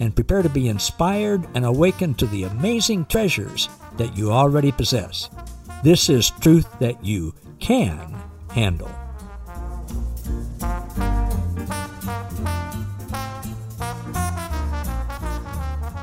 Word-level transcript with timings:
and 0.00 0.14
prepare 0.14 0.42
to 0.42 0.48
be 0.48 0.68
inspired 0.68 1.46
and 1.54 1.64
awakened 1.64 2.18
to 2.18 2.26
the 2.26 2.44
amazing 2.44 3.06
treasures 3.06 3.68
that 3.96 4.16
you 4.16 4.30
already 4.30 4.72
possess. 4.72 5.30
This 5.82 6.08
is 6.08 6.30
truth 6.30 6.66
that 6.78 7.04
you 7.04 7.34
can 7.60 8.14
handle. 8.50 9.05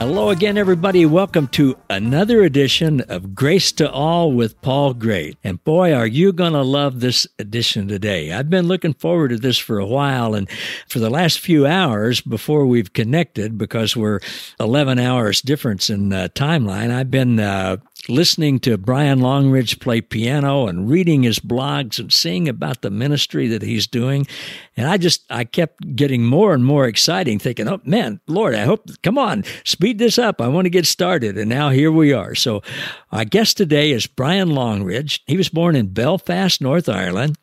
Hello 0.06 0.32
again, 0.32 0.58
everybody. 0.58 1.06
Welcome 1.06 1.48
to 1.48 1.78
another 1.90 2.44
edition 2.44 3.00
of 3.08 3.34
Grace 3.34 3.72
to 3.72 3.90
All 3.90 4.34
with 4.34 4.62
Paul 4.62 4.94
Gray. 4.94 5.38
And 5.46 5.64
boy, 5.64 5.94
are 5.94 6.06
you 6.06 6.34
going 6.34 6.52
to 6.52 6.62
love 6.62 7.00
this 7.00 7.26
edition 7.40 7.88
today. 7.88 8.34
I've 8.34 8.50
been 8.50 8.68
looking 8.68 8.94
forward 8.94 9.30
to 9.30 9.38
this 9.38 9.58
for 9.58 9.80
a 9.80 9.86
while. 9.86 10.36
And 10.36 10.50
for 10.90 11.00
the 11.00 11.10
last 11.10 11.40
few 11.40 11.66
hours 11.66 12.20
before 12.20 12.66
we've 12.66 12.92
connected, 12.92 13.58
because 13.58 13.96
we're 13.96 14.20
11 14.60 15.00
hours 15.00 15.42
difference 15.42 15.90
in 15.90 16.12
uh, 16.12 16.28
timeline, 16.36 16.92
I've 16.92 17.10
been 17.10 17.40
uh, 17.40 17.78
listening 18.10 18.60
to 18.60 18.78
Brian 18.78 19.20
Longridge 19.20 19.80
play 19.80 20.02
piano 20.02 20.68
and 20.68 20.90
reading 20.90 21.24
his 21.24 21.40
blogs 21.40 22.00
and 22.00 22.12
seeing 22.12 22.50
about 22.50 22.82
the 22.82 22.90
ministry 22.90 23.48
that 23.48 23.62
he's 23.62 23.88
doing. 23.88 24.28
And 24.76 24.88
I 24.88 24.98
just, 24.98 25.24
I 25.30 25.44
kept 25.44 25.96
getting 25.96 26.26
more 26.26 26.54
and 26.54 26.66
more 26.66 26.86
exciting, 26.86 27.40
thinking, 27.40 27.68
oh 27.68 27.82
man, 27.86 28.20
Lord, 28.28 28.56
I 28.56 28.66
hope, 28.66 28.90
come 29.04 29.18
on, 29.18 29.44
speed 29.64 30.00
this 30.00 30.18
up. 30.18 30.42
I 30.42 30.48
want 30.48 30.66
to 30.66 30.70
get 30.70 30.86
started. 30.86 31.38
And 31.38 31.50
now 31.50 31.70
here 31.70 31.92
we 31.92 32.14
are. 32.14 32.36
So 32.36 32.62
our 33.12 33.26
guest 33.26 33.58
today 33.58 33.92
is 33.92 34.08
Brian 34.08 34.52
Longridge. 34.52 35.24
He 35.28 35.38
was 35.38 35.50
born 35.50 35.76
in 35.76 35.94
Belfast, 35.94 36.62
North 36.62 36.90
Ireland. 36.90 37.38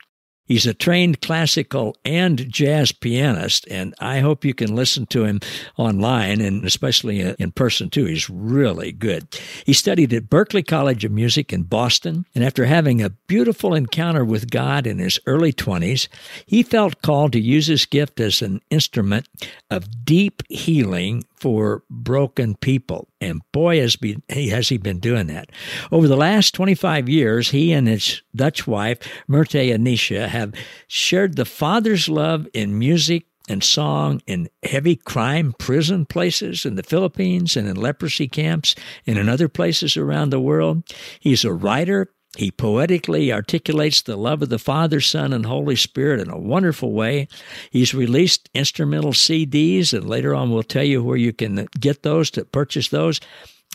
He's 0.51 0.67
a 0.67 0.75
trained 0.75 1.21
classical 1.21 1.97
and 2.05 2.51
jazz 2.51 2.91
pianist, 2.91 3.69
and 3.71 3.95
I 4.01 4.19
hope 4.19 4.45
you 4.45 4.53
can 4.53 4.75
listen 4.75 5.07
to 5.07 5.23
him 5.23 5.39
online 5.77 6.41
and 6.41 6.65
especially 6.65 7.21
in 7.21 7.53
person 7.53 7.89
too. 7.89 8.07
He's 8.07 8.29
really 8.29 8.91
good. 8.91 9.29
He 9.65 9.73
studied 9.73 10.13
at 10.13 10.29
Berklee 10.29 10.67
College 10.67 11.05
of 11.05 11.13
Music 11.13 11.53
in 11.53 11.63
Boston, 11.63 12.27
and 12.35 12.43
after 12.43 12.65
having 12.65 13.01
a 13.01 13.11
beautiful 13.11 13.75
encounter 13.75 14.25
with 14.25 14.51
God 14.51 14.89
in 14.89 14.99
his 14.99 15.21
early 15.25 15.53
20s, 15.53 16.09
he 16.47 16.65
felt 16.65 17.01
called 17.01 17.33
to 17.35 17.41
use 17.41 17.69
his 17.69 17.87
gift 17.87 18.19
as 18.19 18.43
an 18.43 18.61
instrument 18.71 19.29
of 19.71 20.05
deep 20.05 20.43
healing 20.49 21.25
for 21.41 21.83
broken 21.91 22.55
people. 22.57 23.09
And 23.21 23.41
boy, 23.53 23.81
has, 23.81 23.97
been, 23.97 24.23
has 24.29 24.69
he 24.69 24.79
been 24.79 25.01
doing 25.01 25.27
that. 25.29 25.51
Over 25.91 26.07
the 26.07 26.17
last 26.17 26.55
25 26.55 27.09
years, 27.09 27.51
he 27.51 27.73
and 27.73 27.89
his 27.89 28.23
Dutch 28.35 28.67
wife, 28.67 28.99
Myrte 29.27 29.75
Anisha, 29.75 30.29
have 30.29 30.55
shared 30.87 31.37
the 31.37 31.45
Father's 31.45 32.09
love 32.09 32.47
in 32.53 32.79
music 32.79 33.25
and 33.49 33.65
song 33.65 34.23
in 34.27 34.49
heavy 34.63 34.95
crime 34.95 35.55
prison 35.59 36.07
places 36.07 36.65
in 36.65 36.77
the 36.77 36.83
Philippines 36.85 37.57
and 37.57 37.67
in 37.67 37.75
leprosy 37.75 38.29
camps 38.29 38.77
and 39.07 39.19
in 39.19 39.29
other 39.29 39.49
places 39.49 39.97
around 39.97 40.31
the 40.31 40.41
world. 40.41 40.85
He's 41.19 41.45
a 41.45 41.53
writer, 41.53 42.13
he 42.37 42.51
poetically 42.51 43.33
articulates 43.33 44.03
the 44.03 44.17
love 44.17 44.41
of 44.43 44.51
the 44.51 44.59
Father, 44.59 45.01
Son, 45.01 45.33
and 45.33 45.45
Holy 45.45 45.75
Spirit 45.75 46.21
in 46.21 46.31
a 46.31 46.39
wonderful 46.39 46.93
way. 46.93 47.27
He's 47.71 47.93
released 47.93 48.49
instrumental 48.55 49.13
CDs, 49.13 49.93
and 49.93 50.09
later 50.09 50.35
on 50.35 50.51
we'll 50.51 50.63
tell 50.63 50.85
you 50.85 51.03
where 51.03 51.17
you 51.17 51.33
can 51.33 51.67
get 51.79 52.03
those 52.03 52.31
to 52.33 52.45
purchase 52.45 52.89
those. 52.89 53.21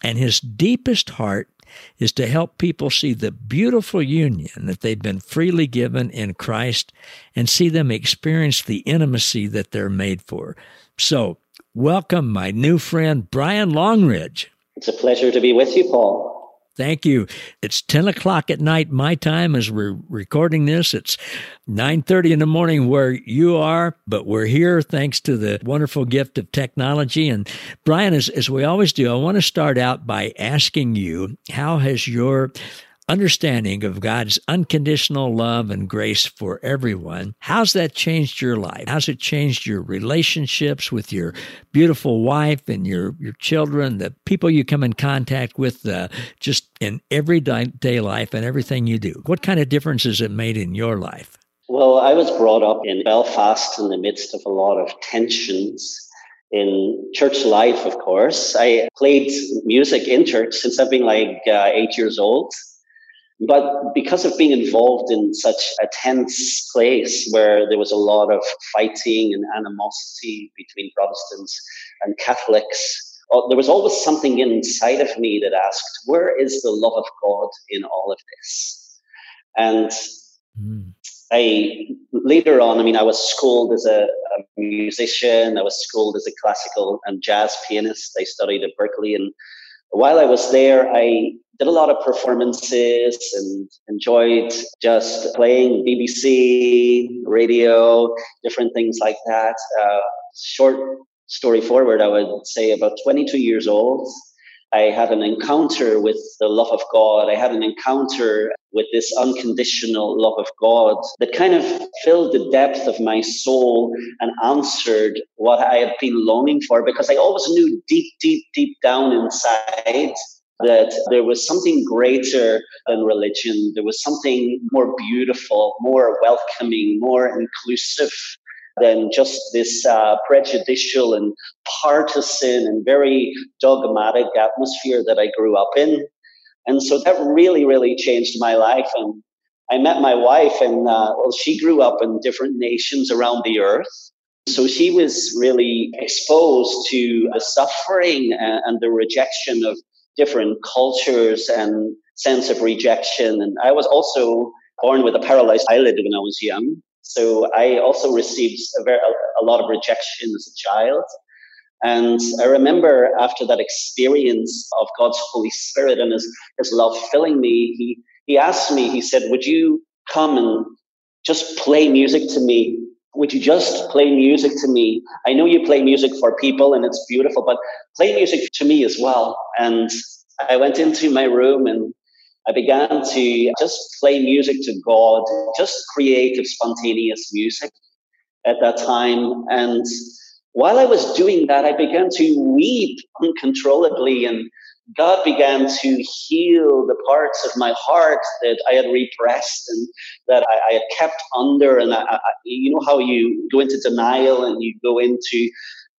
And 0.04 0.18
his 0.18 0.40
deepest 0.40 1.12
heart 1.12 1.50
is 2.00 2.14
to 2.14 2.28
help 2.28 2.58
people 2.58 2.90
see 2.90 3.14
the 3.14 3.32
beautiful 3.32 4.02
union 4.02 4.66
that 4.68 4.80
they've 4.80 5.02
been 5.02 5.20
freely 5.20 5.68
given 5.68 6.10
in 6.10 6.34
Christ 6.34 6.94
and 7.36 7.50
see 7.50 7.68
them 7.68 7.92
experience 7.92 8.62
the 8.62 8.80
intimacy 8.80 9.48
that 9.48 9.72
they're 9.72 9.90
made 9.90 10.22
for. 10.22 10.56
So, 10.98 11.40
welcome 11.74 12.32
my 12.32 12.52
new 12.52 12.78
friend, 12.78 13.30
Brian 13.30 13.72
Longridge. 13.72 14.50
It's 14.78 14.88
a 14.88 14.94
pleasure 14.94 15.32
to 15.32 15.42
be 15.42 15.52
with 15.52 15.76
you, 15.76 15.84
Paul. 15.86 16.35
Thank 16.76 17.06
you. 17.06 17.28
It's 17.62 17.82
10 17.82 18.08
o'clock 18.10 18.50
at 18.50 18.60
night, 18.60 18.92
my 18.92 19.16
time, 19.16 19.56
as 19.56 19.72
we're 19.72 19.98
recording 20.10 20.66
this. 20.66 20.94
It's 20.94 21.18
9.30 21.70 22.32
in 22.32 22.40
the 22.40 22.46
morning 22.46 22.90
where 22.90 23.12
you 23.12 23.56
are, 23.56 23.96
but 24.08 24.26
we're 24.26 24.46
here 24.46 24.82
thanks 24.82 25.22
to 25.22 25.38
the 25.38 25.60
wonderful 25.64 26.04
gift 26.04 26.38
of 26.38 26.52
technology. 26.52 27.30
And 27.30 27.50
Brian, 27.86 28.14
as, 28.14 28.28
as 28.30 28.50
we 28.50 28.66
always 28.66 28.92
do, 28.92 29.10
I 29.10 29.16
want 29.16 29.36
to 29.36 29.42
start 29.42 29.78
out 29.78 30.06
by 30.06 30.34
asking 30.38 30.96
you, 30.96 31.38
how 31.50 31.78
has 31.78 32.08
your 32.10 32.52
understanding 33.08 33.84
of 33.84 34.00
God's 34.00 34.40
unconditional 34.48 35.36
love 35.36 35.70
and 35.70 35.90
grace 35.90 36.26
for 36.26 36.60
everyone. 36.64 37.36
How's 37.40 37.74
that 37.74 37.94
changed 37.94 38.42
your 38.42 38.58
life? 38.58 38.86
How's 38.88 39.08
it 39.08 39.20
changed 39.20 39.66
your 39.66 39.82
relationships 39.82 40.92
with 40.92 41.14
your 41.14 41.34
beautiful 41.72 42.24
wife 42.24 42.68
and 42.68 42.88
your, 42.88 43.16
your 43.20 43.34
children, 43.34 44.00
the 44.00 44.14
people 44.26 44.50
you 44.50 44.66
come 44.66 44.84
in 44.84 44.94
contact 44.94 45.58
with 45.60 45.86
uh, 45.88 46.08
just 46.40 46.70
in 46.80 47.02
everyday 47.12 48.00
life 48.00 48.34
and 48.34 48.46
everything 48.46 48.88
you 48.88 48.98
do? 48.98 49.22
What 49.26 49.42
kind 49.42 49.60
of 49.60 49.70
difference 49.70 50.04
has 50.04 50.22
it 50.22 50.32
made 50.32 50.58
in 50.58 50.74
your 50.74 50.98
life? 50.98 51.38
Well, 51.68 52.00
I 52.00 52.14
was 52.14 52.30
brought 52.32 52.64
up 52.64 52.82
in 52.86 53.04
Belfast 53.04 53.80
in 53.80 53.90
the 53.90 53.98
midst 53.98 54.34
of 54.36 54.42
a 54.46 54.50
lot 54.50 54.78
of 54.78 54.90
tensions 55.02 56.00
in 56.52 57.12
church 57.14 57.44
life, 57.44 57.86
of 57.86 57.98
course. 57.98 58.56
I 58.58 58.88
played 58.96 59.32
music 59.64 60.08
in 60.08 60.26
church 60.26 60.56
since 60.56 60.80
I've 60.80 60.92
been 60.92 61.04
like 61.04 61.42
uh, 61.48 61.70
eight 61.74 61.98
years 61.98 62.20
old. 62.20 62.54
But 63.48 63.94
because 63.94 64.24
of 64.24 64.38
being 64.38 64.52
involved 64.52 65.12
in 65.12 65.34
such 65.34 65.74
a 65.82 65.88
tense 65.92 66.70
place 66.72 67.28
where 67.32 67.68
there 67.68 67.78
was 67.78 67.92
a 67.92 67.98
lot 67.98 68.32
of 68.32 68.42
fighting 68.72 69.34
and 69.34 69.44
animosity 69.58 70.54
between 70.56 70.92
Protestants 70.96 71.62
and 72.04 72.18
Catholics, 72.18 73.20
uh, 73.34 73.42
there 73.50 73.58
was 73.58 73.68
always 73.68 73.96
something 73.98 74.40
inside 74.40 75.02
of 75.02 75.18
me 75.20 75.42
that 75.44 75.54
asked, 75.54 76.00
where 76.06 76.40
is 76.40 76.62
the 76.62 76.72
love 76.72 76.94
of 76.96 77.06
God 77.22 77.50
in 77.70 77.84
all 77.84 78.12
of 78.12 78.20
this? 78.38 79.02
And 79.58 79.92
mm. 80.62 80.92
I 81.32 81.88
later 82.12 82.62
on, 82.62 82.80
I 82.80 82.84
mean, 82.84 82.96
I 82.96 83.04
was 83.04 83.20
schooled 83.20 83.74
as 83.74 83.86
a, 83.86 84.04
a, 84.04 84.44
musician. 84.58 85.58
I 85.58 85.62
was 85.62 85.84
schooled 85.84 86.16
as 86.16 86.26
a 86.28 86.32
classical 86.42 87.00
and 87.06 87.22
jazz 87.22 87.56
pianist. 87.68 88.16
I 88.20 88.24
studied 88.24 88.64
at 88.64 88.72
Berklee, 88.80 89.16
and 89.16 89.34
while 89.90 90.20
I 90.20 90.26
was 90.26 90.52
there, 90.52 90.90
I 90.94 91.32
did 91.60 91.68
a 91.68 91.72
lot 91.72 91.90
of 91.90 92.04
performances 92.04 93.18
and 93.36 93.70
enjoyed 93.88 94.54
just 94.82 95.34
playing 95.36 95.86
BBC, 95.86 97.10
radio, 97.26 98.14
different 98.44 98.74
things 98.74 99.00
like 99.00 99.18
that. 99.26 99.56
Uh, 99.82 100.00
short 100.36 101.00
story 101.28 101.62
forward, 101.62 102.02
I 102.02 102.08
would 102.08 102.46
say 102.46 102.72
about 102.72 102.98
22 103.04 103.40
years 103.40 103.68
old, 103.68 104.08
I 104.74 104.92
had 104.92 105.12
an 105.12 105.24
encounter 105.24 106.02
with 106.02 106.18
the 106.40 106.48
love 106.48 106.68
of 106.72 106.82
God. 106.92 107.30
I 107.30 107.36
had 107.36 107.52
an 107.52 107.64
encounter 107.64 108.52
with 108.74 108.88
this 108.92 109.16
unconditional 109.18 110.22
love 110.22 110.34
of 110.38 110.48
God 110.60 110.98
that 111.20 111.32
kind 111.32 111.54
of 111.54 111.64
filled 112.04 112.34
the 112.34 112.50
depth 112.52 112.86
of 112.86 113.00
my 113.00 113.22
soul 113.22 113.96
and 114.20 114.32
answered 114.44 115.22
what 115.36 115.60
I 115.60 115.78
had 115.78 115.94
been 116.02 116.26
longing 116.26 116.62
for 116.62 116.84
because 116.84 117.10
I 117.10 117.16
always 117.16 117.48
knew 117.50 117.82
deep, 117.88 118.14
deep, 118.20 118.44
deep 118.54 118.76
down 118.84 119.14
inside 119.14 120.14
that 120.62 120.94
there 121.10 121.24
was 121.24 121.46
something 121.46 121.84
greater 121.84 122.62
than 122.88 123.04
religion. 123.04 123.74
There 123.76 123.84
was 123.84 124.02
something 124.02 124.60
more 124.72 124.96
beautiful, 124.98 125.76
more 125.82 126.18
welcoming, 126.22 126.98
more 127.00 127.28
inclusive 127.28 128.12
than 128.82 129.10
just 129.14 129.40
this 129.54 129.86
uh, 129.86 130.16
prejudicial 130.28 131.14
and 131.14 131.34
partisan 131.82 132.66
and 132.68 132.86
very 132.86 133.34
dogmatic 133.62 134.28
atmosphere 134.38 135.04
that 135.06 135.18
I 135.20 135.32
grew 135.38 135.58
up 135.58 135.70
in. 135.78 136.06
And 136.68 136.82
so 136.82 137.00
that 137.04 137.16
really, 137.20 137.66
really 137.66 137.96
changed 137.96 138.36
my 138.40 138.56
life. 138.56 138.90
And 138.96 139.22
I 139.72 139.78
met 139.78 140.02
my 140.02 140.14
wife, 140.14 140.62
and 140.62 140.88
uh, 140.88 141.14
well, 141.18 141.32
she 141.32 141.60
grew 141.60 141.82
up 141.82 141.98
in 142.02 142.20
different 142.22 142.56
nations 142.58 143.12
around 143.12 143.44
the 143.44 143.60
earth. 143.60 143.88
So 144.48 144.68
she 144.68 144.92
was 144.92 145.36
really 145.40 145.90
exposed 145.96 146.88
to 146.92 147.30
the 147.34 147.40
suffering 147.40 148.32
and, 148.40 148.62
and 148.66 148.80
the 148.80 148.92
rejection 148.92 149.66
of 149.66 149.78
different 150.18 150.58
cultures 150.64 151.50
and 151.50 151.96
sense 152.16 152.50
of 152.50 152.62
rejection. 152.62 153.42
And 153.42 153.58
I 153.64 153.72
was 153.72 153.86
also 153.88 154.52
born 154.82 155.04
with 155.04 155.16
a 155.16 155.20
paralyzed 155.20 155.66
eyelid 155.70 155.96
when 155.98 156.16
I 156.16 156.20
was 156.20 156.40
young. 156.42 156.76
So 157.02 157.50
I 157.54 157.78
also 157.78 158.12
received 158.12 158.62
a, 158.80 158.84
very, 158.84 159.00
a 159.42 159.46
lot 159.46 159.62
of 159.62 159.70
rejection 159.70 160.32
as 160.36 160.48
a 160.48 160.70
child. 160.70 161.04
And 161.84 162.20
I 162.42 162.46
remember 162.46 163.12
after 163.20 163.46
that 163.46 163.60
experience 163.60 164.68
of 164.80 164.88
God's 164.98 165.20
Holy 165.32 165.52
Spirit 165.52 166.00
and 166.00 166.12
His, 166.12 166.28
His 166.58 166.72
love 166.72 166.98
filling 167.12 167.40
me, 167.40 167.76
he, 167.78 168.00
he 168.26 168.38
asked 168.38 168.72
me, 168.72 168.90
he 168.90 169.02
said, 169.02 169.24
Would 169.30 169.46
you 169.46 169.84
come 170.12 170.38
and 170.38 170.66
just 171.26 171.58
play 171.58 171.90
music 171.90 172.24
to 172.34 172.40
me? 172.40 172.85
Would 173.16 173.34
you 173.34 173.40
just 173.40 173.90
play 173.90 174.14
music 174.14 174.52
to 174.62 174.68
me? 174.68 175.02
I 175.26 175.34
know 175.34 175.46
you 175.46 175.66
play 175.66 175.82
music 175.82 176.12
for 176.20 176.36
people 176.36 176.74
and 176.74 176.86
it's 176.86 177.04
beautiful, 177.08 177.44
but 177.46 177.58
play 177.96 178.14
music 178.14 178.50
to 178.56 178.66
me 178.66 178.84
as 178.84 178.98
well. 179.00 179.38
And 179.58 179.90
I 180.50 180.58
went 180.58 180.80
into 180.80 181.10
my 181.10 181.24
room 181.24 181.66
and 181.66 181.94
I 182.48 182.52
began 182.52 182.90
to 182.90 183.54
just 183.60 183.80
play 184.00 184.20
music 184.20 184.58
to 184.64 184.82
God, 184.86 185.24
just 185.58 185.76
creative, 185.94 186.46
spontaneous 186.46 187.32
music 187.34 187.72
at 188.46 188.58
that 188.62 188.78
time. 188.78 189.44
And 189.50 189.86
while 190.52 190.78
I 190.78 190.86
was 190.86 191.14
doing 191.14 191.48
that, 191.48 191.66
I 191.66 191.76
began 191.76 192.10
to 192.16 192.56
weep 192.56 193.00
uncontrollably, 193.22 194.26
and 194.26 194.50
God 194.96 195.24
began 195.24 195.68
to 195.68 196.04
heal 196.04 196.86
the 196.86 196.96
parts 197.08 197.46
of 197.46 197.58
my 197.58 197.74
heart 197.78 198.20
that 198.44 198.64
I 198.70 198.76
had 198.76 198.86
repressed 198.86 199.68
and 199.70 199.88
that 200.28 200.46
I, 200.50 200.60
I 200.70 200.74
had 200.74 200.84
kept 200.98 201.22
under. 201.36 201.78
And 201.78 201.94
I, 201.94 202.04
I, 202.04 202.20
you 202.46 202.72
know 202.72 202.82
how 202.86 203.00
you 203.00 203.48
go 203.52 203.60
into 203.60 203.80
denial 203.82 204.46
and 204.46 204.62
you 204.62 204.76
go 204.84 205.00
into 205.00 205.50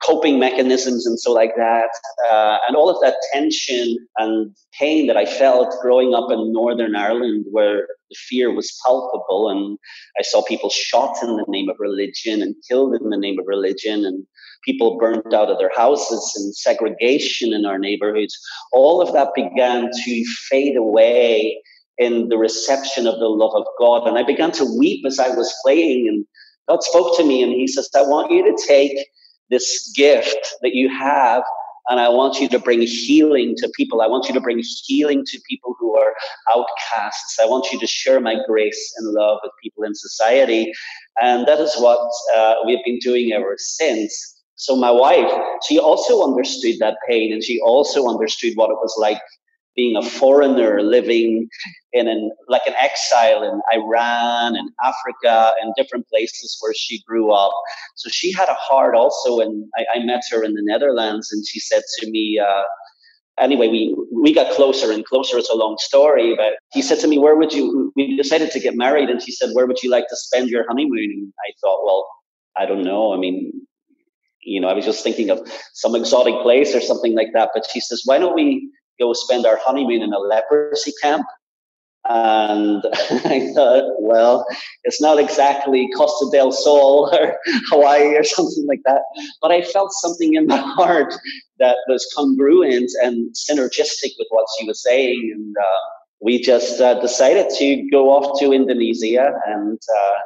coping 0.05 0.39
mechanisms 0.39 1.07
and 1.07 1.19
so 1.19 1.33
like 1.33 1.57
that. 1.57 1.89
Uh, 2.31 2.59
and 2.69 2.77
all 2.77 2.89
of 2.89 3.01
that 3.01 3.17
tension 3.33 3.97
and 4.19 4.55
pain 4.79 5.07
that 5.07 5.17
I 5.17 5.27
felt 5.27 5.75
growing 5.83 6.15
up 6.15 6.31
in 6.31 6.53
Northern 6.53 6.95
Ireland, 6.95 7.47
where 7.51 7.89
the 8.11 8.17
fear 8.29 8.55
was 8.55 8.79
palpable, 8.85 9.49
and 9.51 9.79
I 10.19 10.23
saw 10.23 10.43
people 10.45 10.71
shot 10.71 11.17
in 11.23 11.37
the 11.37 11.45
name 11.49 11.69
of 11.69 11.77
religion 11.79 12.43
and 12.43 12.55
killed 12.69 12.95
in 13.01 13.11
the 13.11 13.17
name 13.17 13.39
of 13.39 13.47
religion, 13.47 14.05
and 14.05 14.25
people 14.67 14.99
burnt 14.99 15.33
out 15.33 15.49
of 15.49 15.59
their 15.59 15.73
houses 15.75 16.33
and 16.37 16.55
segregation 16.55 17.55
in 17.55 17.65
our 17.65 17.79
neighborhoods. 17.79 18.39
All 18.73 19.01
of 19.01 19.13
that 19.15 19.29
began 19.35 19.89
to 20.05 20.25
fade 20.51 20.77
away 20.77 21.63
in 21.97 22.29
the 22.29 22.37
reception 22.37 23.07
of 23.07 23.19
the 23.19 23.29
love 23.29 23.55
of 23.55 23.65
God. 23.79 24.07
And 24.07 24.19
I 24.19 24.23
began 24.23 24.53
to 24.53 24.79
weep 24.79 25.07
as 25.07 25.19
I 25.19 25.29
was 25.29 25.55
playing, 25.65 26.09
and 26.09 26.27
God 26.69 26.83
spoke 26.83 27.17
to 27.17 27.25
me, 27.25 27.43
and 27.43 27.53
He 27.53 27.67
says, 27.67 27.89
I 27.97 28.03
want 28.03 28.31
you 28.31 28.45
to 28.45 28.67
take 28.67 28.99
this 29.49 29.93
gift 29.97 30.55
that 30.63 30.75
you 30.75 30.89
have 30.89 31.45
and 31.89 32.01
I 32.01 32.09
want 32.09 32.41
you 32.41 32.49
to 32.49 32.59
bring 32.59 32.83
healing 32.83 33.55
to 33.59 33.71
people. 33.77 34.03
I 34.03 34.09
want 34.09 34.27
you 34.27 34.35
to 34.35 34.41
bring 34.41 34.61
healing 34.87 35.25
to 35.25 35.41
people 35.49 35.77
who 35.79 35.97
are 35.97 36.15
outcasts. 36.53 37.39
I 37.41 37.47
want 37.47 37.73
you 37.73 37.79
to 37.79 37.87
share 37.87 38.21
my 38.21 38.37
grace 38.47 38.93
and 38.97 39.13
love 39.13 39.39
with 39.43 39.53
people 39.63 39.85
in 39.85 39.95
society. 39.95 40.73
And 41.21 41.47
that 41.47 41.61
is 41.61 41.75
what 41.77 42.01
uh, 42.35 42.57
we've 42.65 42.85
been 42.85 42.99
doing 42.99 43.33
ever 43.33 43.55
since. 43.59 44.36
So 44.57 44.75
my 44.75 44.91
wife, 44.91 45.31
she 45.69 45.79
also 45.79 46.25
understood 46.25 46.77
that 46.81 46.97
pain 47.09 47.33
and 47.33 47.45
she 47.45 47.61
also 47.61 48.09
understood 48.09 48.55
what 48.57 48.71
it 48.71 48.77
was 48.77 48.95
like 48.99 49.21
being 49.77 49.97
a 49.97 50.03
foreigner 50.03 50.81
living 50.81 51.49
in 51.93 52.09
an 52.09 52.31
like 52.49 52.63
an 52.67 52.73
exile 52.81 53.43
in 53.43 53.61
Iran 53.79 54.57
and 54.57 54.71
Africa 54.83 55.53
and 55.61 55.75
different 55.77 56.09
places 56.09 56.57
where 56.61 56.73
she 56.75 57.03
grew 57.07 57.31
up. 57.31 57.53
So 57.95 58.09
she 58.09 58.33
had 58.33 58.49
a 58.49 58.55
heart 58.55 58.95
also, 58.95 59.41
and 59.41 59.67
I, 59.77 59.99
I 59.99 60.05
met 60.05 60.23
her 60.33 60.43
in 60.43 60.55
the 60.55 60.63
Netherlands, 60.63 61.31
and 61.31 61.47
she 61.47 61.61
said 61.61 61.83
to 62.01 62.11
me. 62.11 62.41
Uh, 62.43 62.63
anyway, 63.39 63.69
we 63.69 63.95
we 64.11 64.33
got 64.33 64.51
closer 64.53 64.91
and 64.91 65.05
closer. 65.05 65.37
It's 65.37 65.51
a 65.51 65.55
long 65.55 65.77
story, 65.79 66.35
but 66.35 66.55
he 66.73 66.81
said 66.81 66.99
to 67.01 67.09
me, 67.09 67.19
"Where 67.19 67.37
would 67.37 67.53
you?" 67.53 67.93
We 67.95 68.17
decided 68.17 68.51
to 68.53 68.61
get 68.61 68.75
married, 68.75 69.11
and 69.11 69.23
she 69.23 69.33
said, 69.33 69.51
"Where 69.53 69.67
would 69.67 69.83
you 69.83 69.91
like 69.91 70.09
to 70.09 70.17
spend 70.17 70.49
your 70.49 70.65
honeymoon?" 70.67 71.11
And 71.13 71.33
I 71.47 71.53
thought, 71.61 71.85
well, 71.85 72.09
I 72.57 72.65
don't 72.65 72.83
know. 72.83 73.13
I 73.13 73.19
mean, 73.19 73.66
you 74.47 74.61
know, 74.61 74.69
I 74.69 74.73
was 74.73 74.85
just 74.85 75.03
thinking 75.03 75.31
of 75.31 75.41
some 75.75 75.95
exotic 75.95 76.41
place 76.43 76.75
or 76.75 76.81
something 76.81 77.15
like 77.15 77.33
that. 77.35 77.51
But 77.53 77.67
she 77.71 77.81
says, 77.81 78.03
"Why 78.07 78.19
don't 78.19 78.35
we 78.35 78.71
go 78.99 79.13
spend 79.13 79.47
our 79.47 79.59
honeymoon 79.63 80.03
in 80.03 80.13
a 80.13 80.19
leprosy 80.19 80.93
camp. 81.03 81.27
And 82.09 82.85
I 83.11 83.51
thought, 83.55 83.85
well, 83.99 84.47
it's 84.85 85.01
not 85.01 85.19
exactly 85.19 85.89
Costa 85.97 86.29
del 86.31 86.53
Sol 86.53 87.11
or 87.21 87.37
Hawaii 87.69 88.15
or 88.15 88.25
something 88.25 88.67
like 88.67 88.81
that. 88.85 89.03
But 89.43 89.51
I 89.51 89.63
felt 89.63 89.93
something 89.93 90.35
in 90.35 90.47
my 90.47 90.57
heart 90.77 91.15
that 91.59 91.77
was 91.89 92.11
congruent 92.15 92.91
and 93.03 93.35
synergistic 93.35 94.13
with 94.19 94.29
what 94.31 94.47
she 94.59 94.67
was 94.67 94.83
saying. 94.83 95.33
And 95.35 95.57
uh, 95.61 95.81
we 96.21 96.41
just 96.41 96.81
uh, 96.81 97.01
decided 97.01 97.51
to 97.59 97.89
go 97.91 98.11
off 98.11 98.39
to 98.41 98.53
Indonesia 98.53 99.33
and 99.47 99.79
uh, 99.79 100.19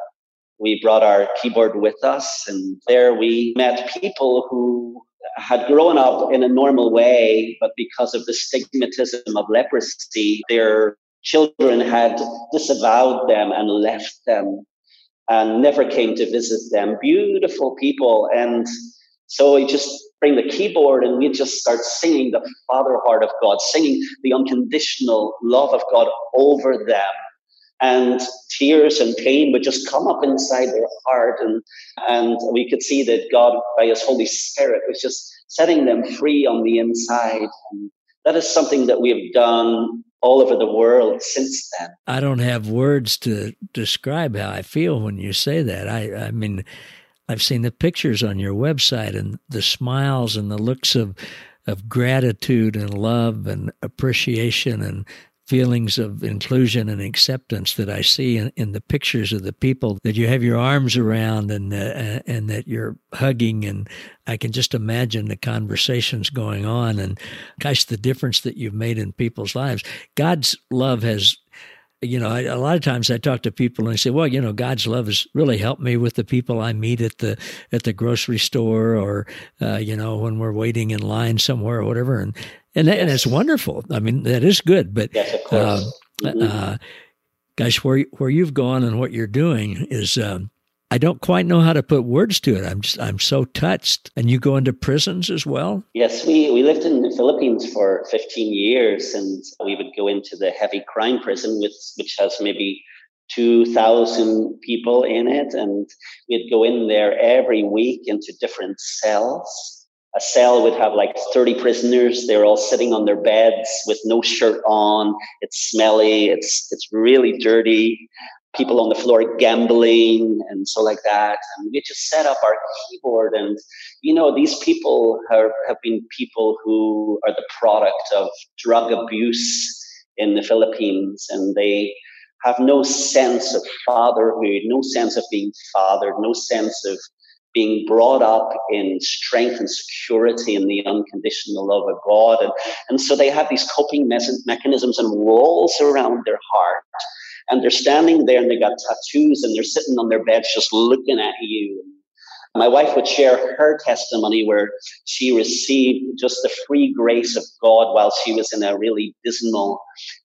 we 0.61 0.79
brought 0.83 1.03
our 1.03 1.29
keyboard 1.41 1.81
with 1.81 1.97
us. 2.05 2.45
And 2.47 2.81
there 2.87 3.15
we 3.15 3.55
met 3.57 3.91
people 4.01 4.47
who 4.51 5.03
had 5.37 5.67
grown 5.67 5.97
up 5.97 6.33
in 6.33 6.43
a 6.43 6.49
normal 6.49 6.93
way, 6.93 7.57
but 7.61 7.71
because 7.77 8.15
of 8.15 8.27
the 8.27 8.33
stigmatism 8.33 9.23
of 9.37 9.47
leprosy, 9.49 10.43
their 10.49 10.97
children 11.23 11.81
had 11.81 12.21
disavowed 12.53 13.29
them 13.29 13.53
and 13.53 13.69
left 13.69 14.21
them 14.27 14.65
and 15.29 15.63
never 15.63 15.89
came 15.89 16.15
to 16.17 16.31
visit 16.31 16.61
them. 16.71 16.97
Beautiful 17.01 17.75
people. 17.77 18.29
And 18.35 18.67
so 19.29 19.55
we 19.55 19.67
just 19.67 19.89
bring 20.21 20.37
the 20.37 20.49
keyboard 20.49 21.05
and 21.05 21.19
we 21.19 21.31
just 21.31 21.55
start 21.55 21.81
singing 21.81 22.33
the 22.33 22.47
Father 22.67 22.99
heart 23.05 23.23
of 23.23 23.31
God, 23.41 23.61
singing 23.61 24.03
the 24.23 24.35
unconditional 24.35 25.35
love 25.43 25.73
of 25.73 25.83
God 25.91 26.09
over 26.35 26.85
them 26.87 27.07
and 27.81 28.21
tears 28.51 29.01
and 29.01 29.17
pain 29.17 29.53
would 29.53 29.63
just 29.63 29.89
come 29.89 30.07
up 30.07 30.23
inside 30.23 30.67
their 30.67 30.89
heart. 31.07 31.39
And 31.41 31.63
and 32.09 32.39
we 32.53 32.69
could 32.69 32.83
see 32.83 33.03
that 33.05 33.29
god 33.33 33.61
by 33.77 33.87
his 33.87 34.03
holy 34.03 34.27
spirit 34.27 34.83
was 34.89 35.01
just 35.01 35.33
setting 35.49 35.87
them 35.87 36.05
free 36.05 36.47
on 36.47 36.63
the 36.63 36.79
inside. 36.79 37.49
And 37.73 37.91
that 38.25 38.37
is 38.37 38.49
something 38.49 38.87
that 38.87 39.01
we 39.01 39.11
have 39.11 39.33
done 39.33 40.05
all 40.23 40.43
over 40.43 40.57
the 40.57 40.71
world 40.71 41.23
since 41.23 41.71
then. 41.79 41.91
I 42.07 42.21
don't 42.21 42.41
have 42.41 42.69
words 42.69 43.17
to 43.19 43.55
describe 43.73 44.37
how 44.37 44.51
i 44.51 44.63
feel 44.63 45.01
when 45.01 45.19
you 45.19 45.33
say 45.33 45.63
that. 45.63 45.89
I 45.89 46.27
i 46.27 46.31
mean 46.31 46.65
i've 47.29 47.43
seen 47.43 47.63
the 47.63 47.73
pictures 47.73 48.23
on 48.23 48.39
your 48.39 48.55
website 48.55 49.17
and 49.17 49.39
the 49.49 49.63
smiles 49.63 50.37
and 50.37 50.51
the 50.51 50.59
looks 50.59 50.95
of 50.95 51.15
of 51.67 51.89
gratitude 51.89 52.75
and 52.77 52.93
love 52.93 53.47
and 53.47 53.73
appreciation 53.83 54.83
and 54.83 55.07
feelings 55.51 55.99
of 55.99 56.23
inclusion 56.23 56.89
and 56.89 57.03
acceptance 57.03 57.75
that 57.75 57.91
I 57.91 58.03
see 58.03 58.37
in, 58.37 58.53
in 58.55 58.71
the 58.71 58.81
pictures 58.81 59.33
of 59.33 59.43
the 59.43 59.53
people 59.53 59.99
that 60.05 60.15
you 60.15 60.29
have 60.29 60.45
your 60.45 60.57
arms 60.57 60.97
around 60.97 61.51
and 61.51 61.75
uh, 61.75 62.21
and 62.25 62.49
that 62.49 62.69
you're 62.69 62.97
hugging 63.13 63.65
and 63.65 63.89
I 64.29 64.37
can 64.37 64.53
just 64.53 64.75
imagine 64.75 65.27
the 65.27 65.37
conversations 65.37 66.31
going 66.31 66.67
on 66.67 67.01
and 67.01 67.19
gosh 67.59 67.83
the 67.83 67.97
difference 67.97 68.43
that 68.43 68.59
you've 68.59 68.75
made 68.75 68.97
in 68.97 69.11
people's 69.11 69.57
lives. 69.57 69.83
God's 70.15 70.57
love 70.71 71.03
has 71.03 71.37
you 72.03 72.19
know, 72.19 72.29
I, 72.29 72.43
a 72.43 72.57
lot 72.57 72.77
of 72.77 72.83
times 72.83 73.11
I 73.11 73.19
talk 73.19 73.43
to 73.43 73.53
people 73.53 73.85
and 73.85 73.93
I 73.93 73.97
say, 73.97 74.11
well, 74.11 74.27
you 74.27 74.41
know, 74.41 74.53
God's 74.53 74.87
love 74.87 75.07
has 75.07 75.27
really 75.35 75.59
helped 75.59 75.83
me 75.83 75.97
with 75.97 76.15
the 76.15 76.25
people 76.25 76.61
I 76.61 76.73
meet 76.73 77.01
at 77.01 77.19
the 77.19 77.37
at 77.73 77.83
the 77.83 77.93
grocery 77.93 78.39
store 78.39 78.97
or, 78.97 79.27
uh, 79.61 79.77
you 79.77 79.97
know, 79.97 80.17
when 80.17 80.39
we're 80.39 80.53
waiting 80.53 80.93
in 80.93 81.01
line 81.01 81.39
somewhere 81.39 81.81
or 81.81 81.85
whatever. 81.85 82.21
And 82.21 82.35
and 82.75 82.87
yes. 82.87 82.99
and 82.99 83.11
it's 83.11 83.27
wonderful. 83.27 83.85
I 83.91 84.01
mean, 84.01 84.23
that 84.23 84.43
is 84.43 84.61
good. 84.61 84.95
But 84.95 85.11
yes, 85.15 85.35
of 85.35 85.45
course. 85.45 86.03
Uh, 86.23 86.27
mm-hmm. 86.27 86.43
uh, 86.43 86.77
guys, 87.57 87.77
where 87.85 88.05
where 88.13 88.31
you've 88.31 88.55
gone 88.55 88.83
and 88.83 88.99
what 88.99 89.13
you're 89.13 89.27
doing 89.27 89.87
is. 89.91 90.17
Um, 90.17 90.51
I 90.91 90.99
don't 90.99 91.21
quite 91.21 91.47
know 91.47 91.61
how 91.61 91.73
to 91.73 91.83
put 91.83 92.05
words 92.05 92.41
to 92.41 92.57
it. 92.57 92.65
I'm 92.65 92.81
just, 92.81 92.99
I'm 92.99 93.19
so 93.19 93.45
touched. 93.45 94.11
And 94.17 94.29
you 94.29 94.41
go 94.41 94.57
into 94.57 94.73
prisons 94.73 95.31
as 95.31 95.47
well? 95.47 95.85
Yes, 95.95 96.27
we, 96.27 96.51
we 96.51 96.63
lived 96.63 96.85
in 96.85 97.03
the 97.03 97.15
Philippines 97.17 97.73
for 97.73 98.05
15 98.11 98.53
years 98.53 99.15
and 99.15 99.45
we 99.65 99.77
would 99.77 99.93
go 99.97 100.09
into 100.09 100.37
the 100.37 100.51
heavy 100.51 100.83
crime 100.89 101.21
prison, 101.21 101.59
with, 101.61 101.75
which 101.97 102.17
has 102.19 102.37
maybe 102.41 102.83
2,000 103.33 104.59
people 104.63 105.05
in 105.05 105.29
it. 105.29 105.55
And 105.55 105.89
we'd 106.29 106.51
go 106.51 106.65
in 106.65 106.89
there 106.89 107.17
every 107.21 107.63
week 107.63 108.03
into 108.07 108.33
different 108.41 108.81
cells 108.81 109.81
a 110.17 110.21
cell 110.21 110.63
would 110.63 110.75
have 110.75 110.95
like 110.95 111.17
30 111.33 111.61
prisoners. 111.61 112.27
They're 112.27 112.45
all 112.45 112.57
sitting 112.57 112.93
on 112.93 113.05
their 113.05 113.21
beds 113.21 113.69
with 113.87 113.99
no 114.05 114.23
shirt 114.23 114.61
on. 114.67 115.15
It's 115.41 115.71
smelly. 115.71 116.31
It's, 116.31 116.67
it's 116.73 116.89
really 116.91 117.39
dirty. 117.39 118.09
People 118.57 118.81
on 118.81 118.89
the 118.89 118.95
floor 118.95 119.37
gambling 119.37 120.41
and 120.51 120.67
so 120.67 120.83
like 120.83 120.99
that. 121.05 121.39
And 121.59 121.71
we 121.73 121.83
just 121.87 122.09
set 122.09 122.27
up 122.27 122.39
our 122.45 122.57
keyboard. 122.91 123.33
And, 123.35 123.59
you 124.03 124.13
know, 124.13 124.35
these 124.35 124.59
people 124.59 125.21
have, 125.31 125.51
have 125.69 125.77
been 125.83 126.05
people 126.17 126.59
who 126.65 127.21
are 127.27 127.33
the 127.33 127.47
product 127.61 128.03
of 128.17 128.29
drug 128.59 128.93
abuse 128.93 129.79
in 130.17 130.35
the 130.35 130.43
Philippines. 130.43 131.27
And 131.31 131.55
they, 131.55 131.95
have 132.43 132.59
no 132.59 132.83
sense 132.83 133.55
of 133.55 133.63
fatherhood, 133.87 134.63
no 134.65 134.81
sense 134.83 135.17
of 135.17 135.25
being 135.31 135.53
fathered, 135.73 136.15
no 136.21 136.33
sense 136.33 136.85
of 136.87 136.99
being 137.53 137.85
brought 137.87 138.23
up 138.23 138.51
in 138.71 138.99
strength 139.01 139.59
and 139.59 139.69
security 139.69 140.55
in 140.55 140.67
the 140.69 140.85
unconditional 140.87 141.67
love 141.67 141.83
of 141.89 141.97
God. 142.07 142.39
And, 142.43 142.53
and 142.89 143.01
so 143.01 143.17
they 143.17 143.29
have 143.29 143.49
these 143.49 143.69
coping 143.73 144.09
mechanisms 144.09 144.99
and 144.99 145.11
walls 145.13 145.75
around 145.81 146.23
their 146.25 146.39
heart. 146.53 146.85
And 147.51 147.63
they're 147.63 147.71
standing 147.71 148.27
there 148.27 148.41
and 148.41 148.51
they 148.51 148.59
got 148.59 148.79
tattoos 148.79 149.43
and 149.43 149.55
they're 149.55 149.65
sitting 149.65 149.97
on 149.99 150.09
their 150.09 150.25
beds 150.25 150.49
just 150.55 150.73
looking 150.73 151.19
at 151.19 151.35
you. 151.41 151.83
My 152.57 152.69
wife 152.69 152.97
would 152.97 153.07
share 153.07 153.37
her 153.57 153.79
testimony 153.85 154.45
where 154.47 154.71
she 155.05 155.37
received 155.37 156.19
just 156.19 156.39
the 156.43 156.51
free 156.67 156.93
grace 156.93 157.37
of 157.37 157.45
God 157.63 157.95
while 157.95 158.13
she 158.25 158.33
was 158.33 158.53
in 158.53 158.63
a 158.63 158.77
really 158.77 159.15
dismal. 159.25 159.81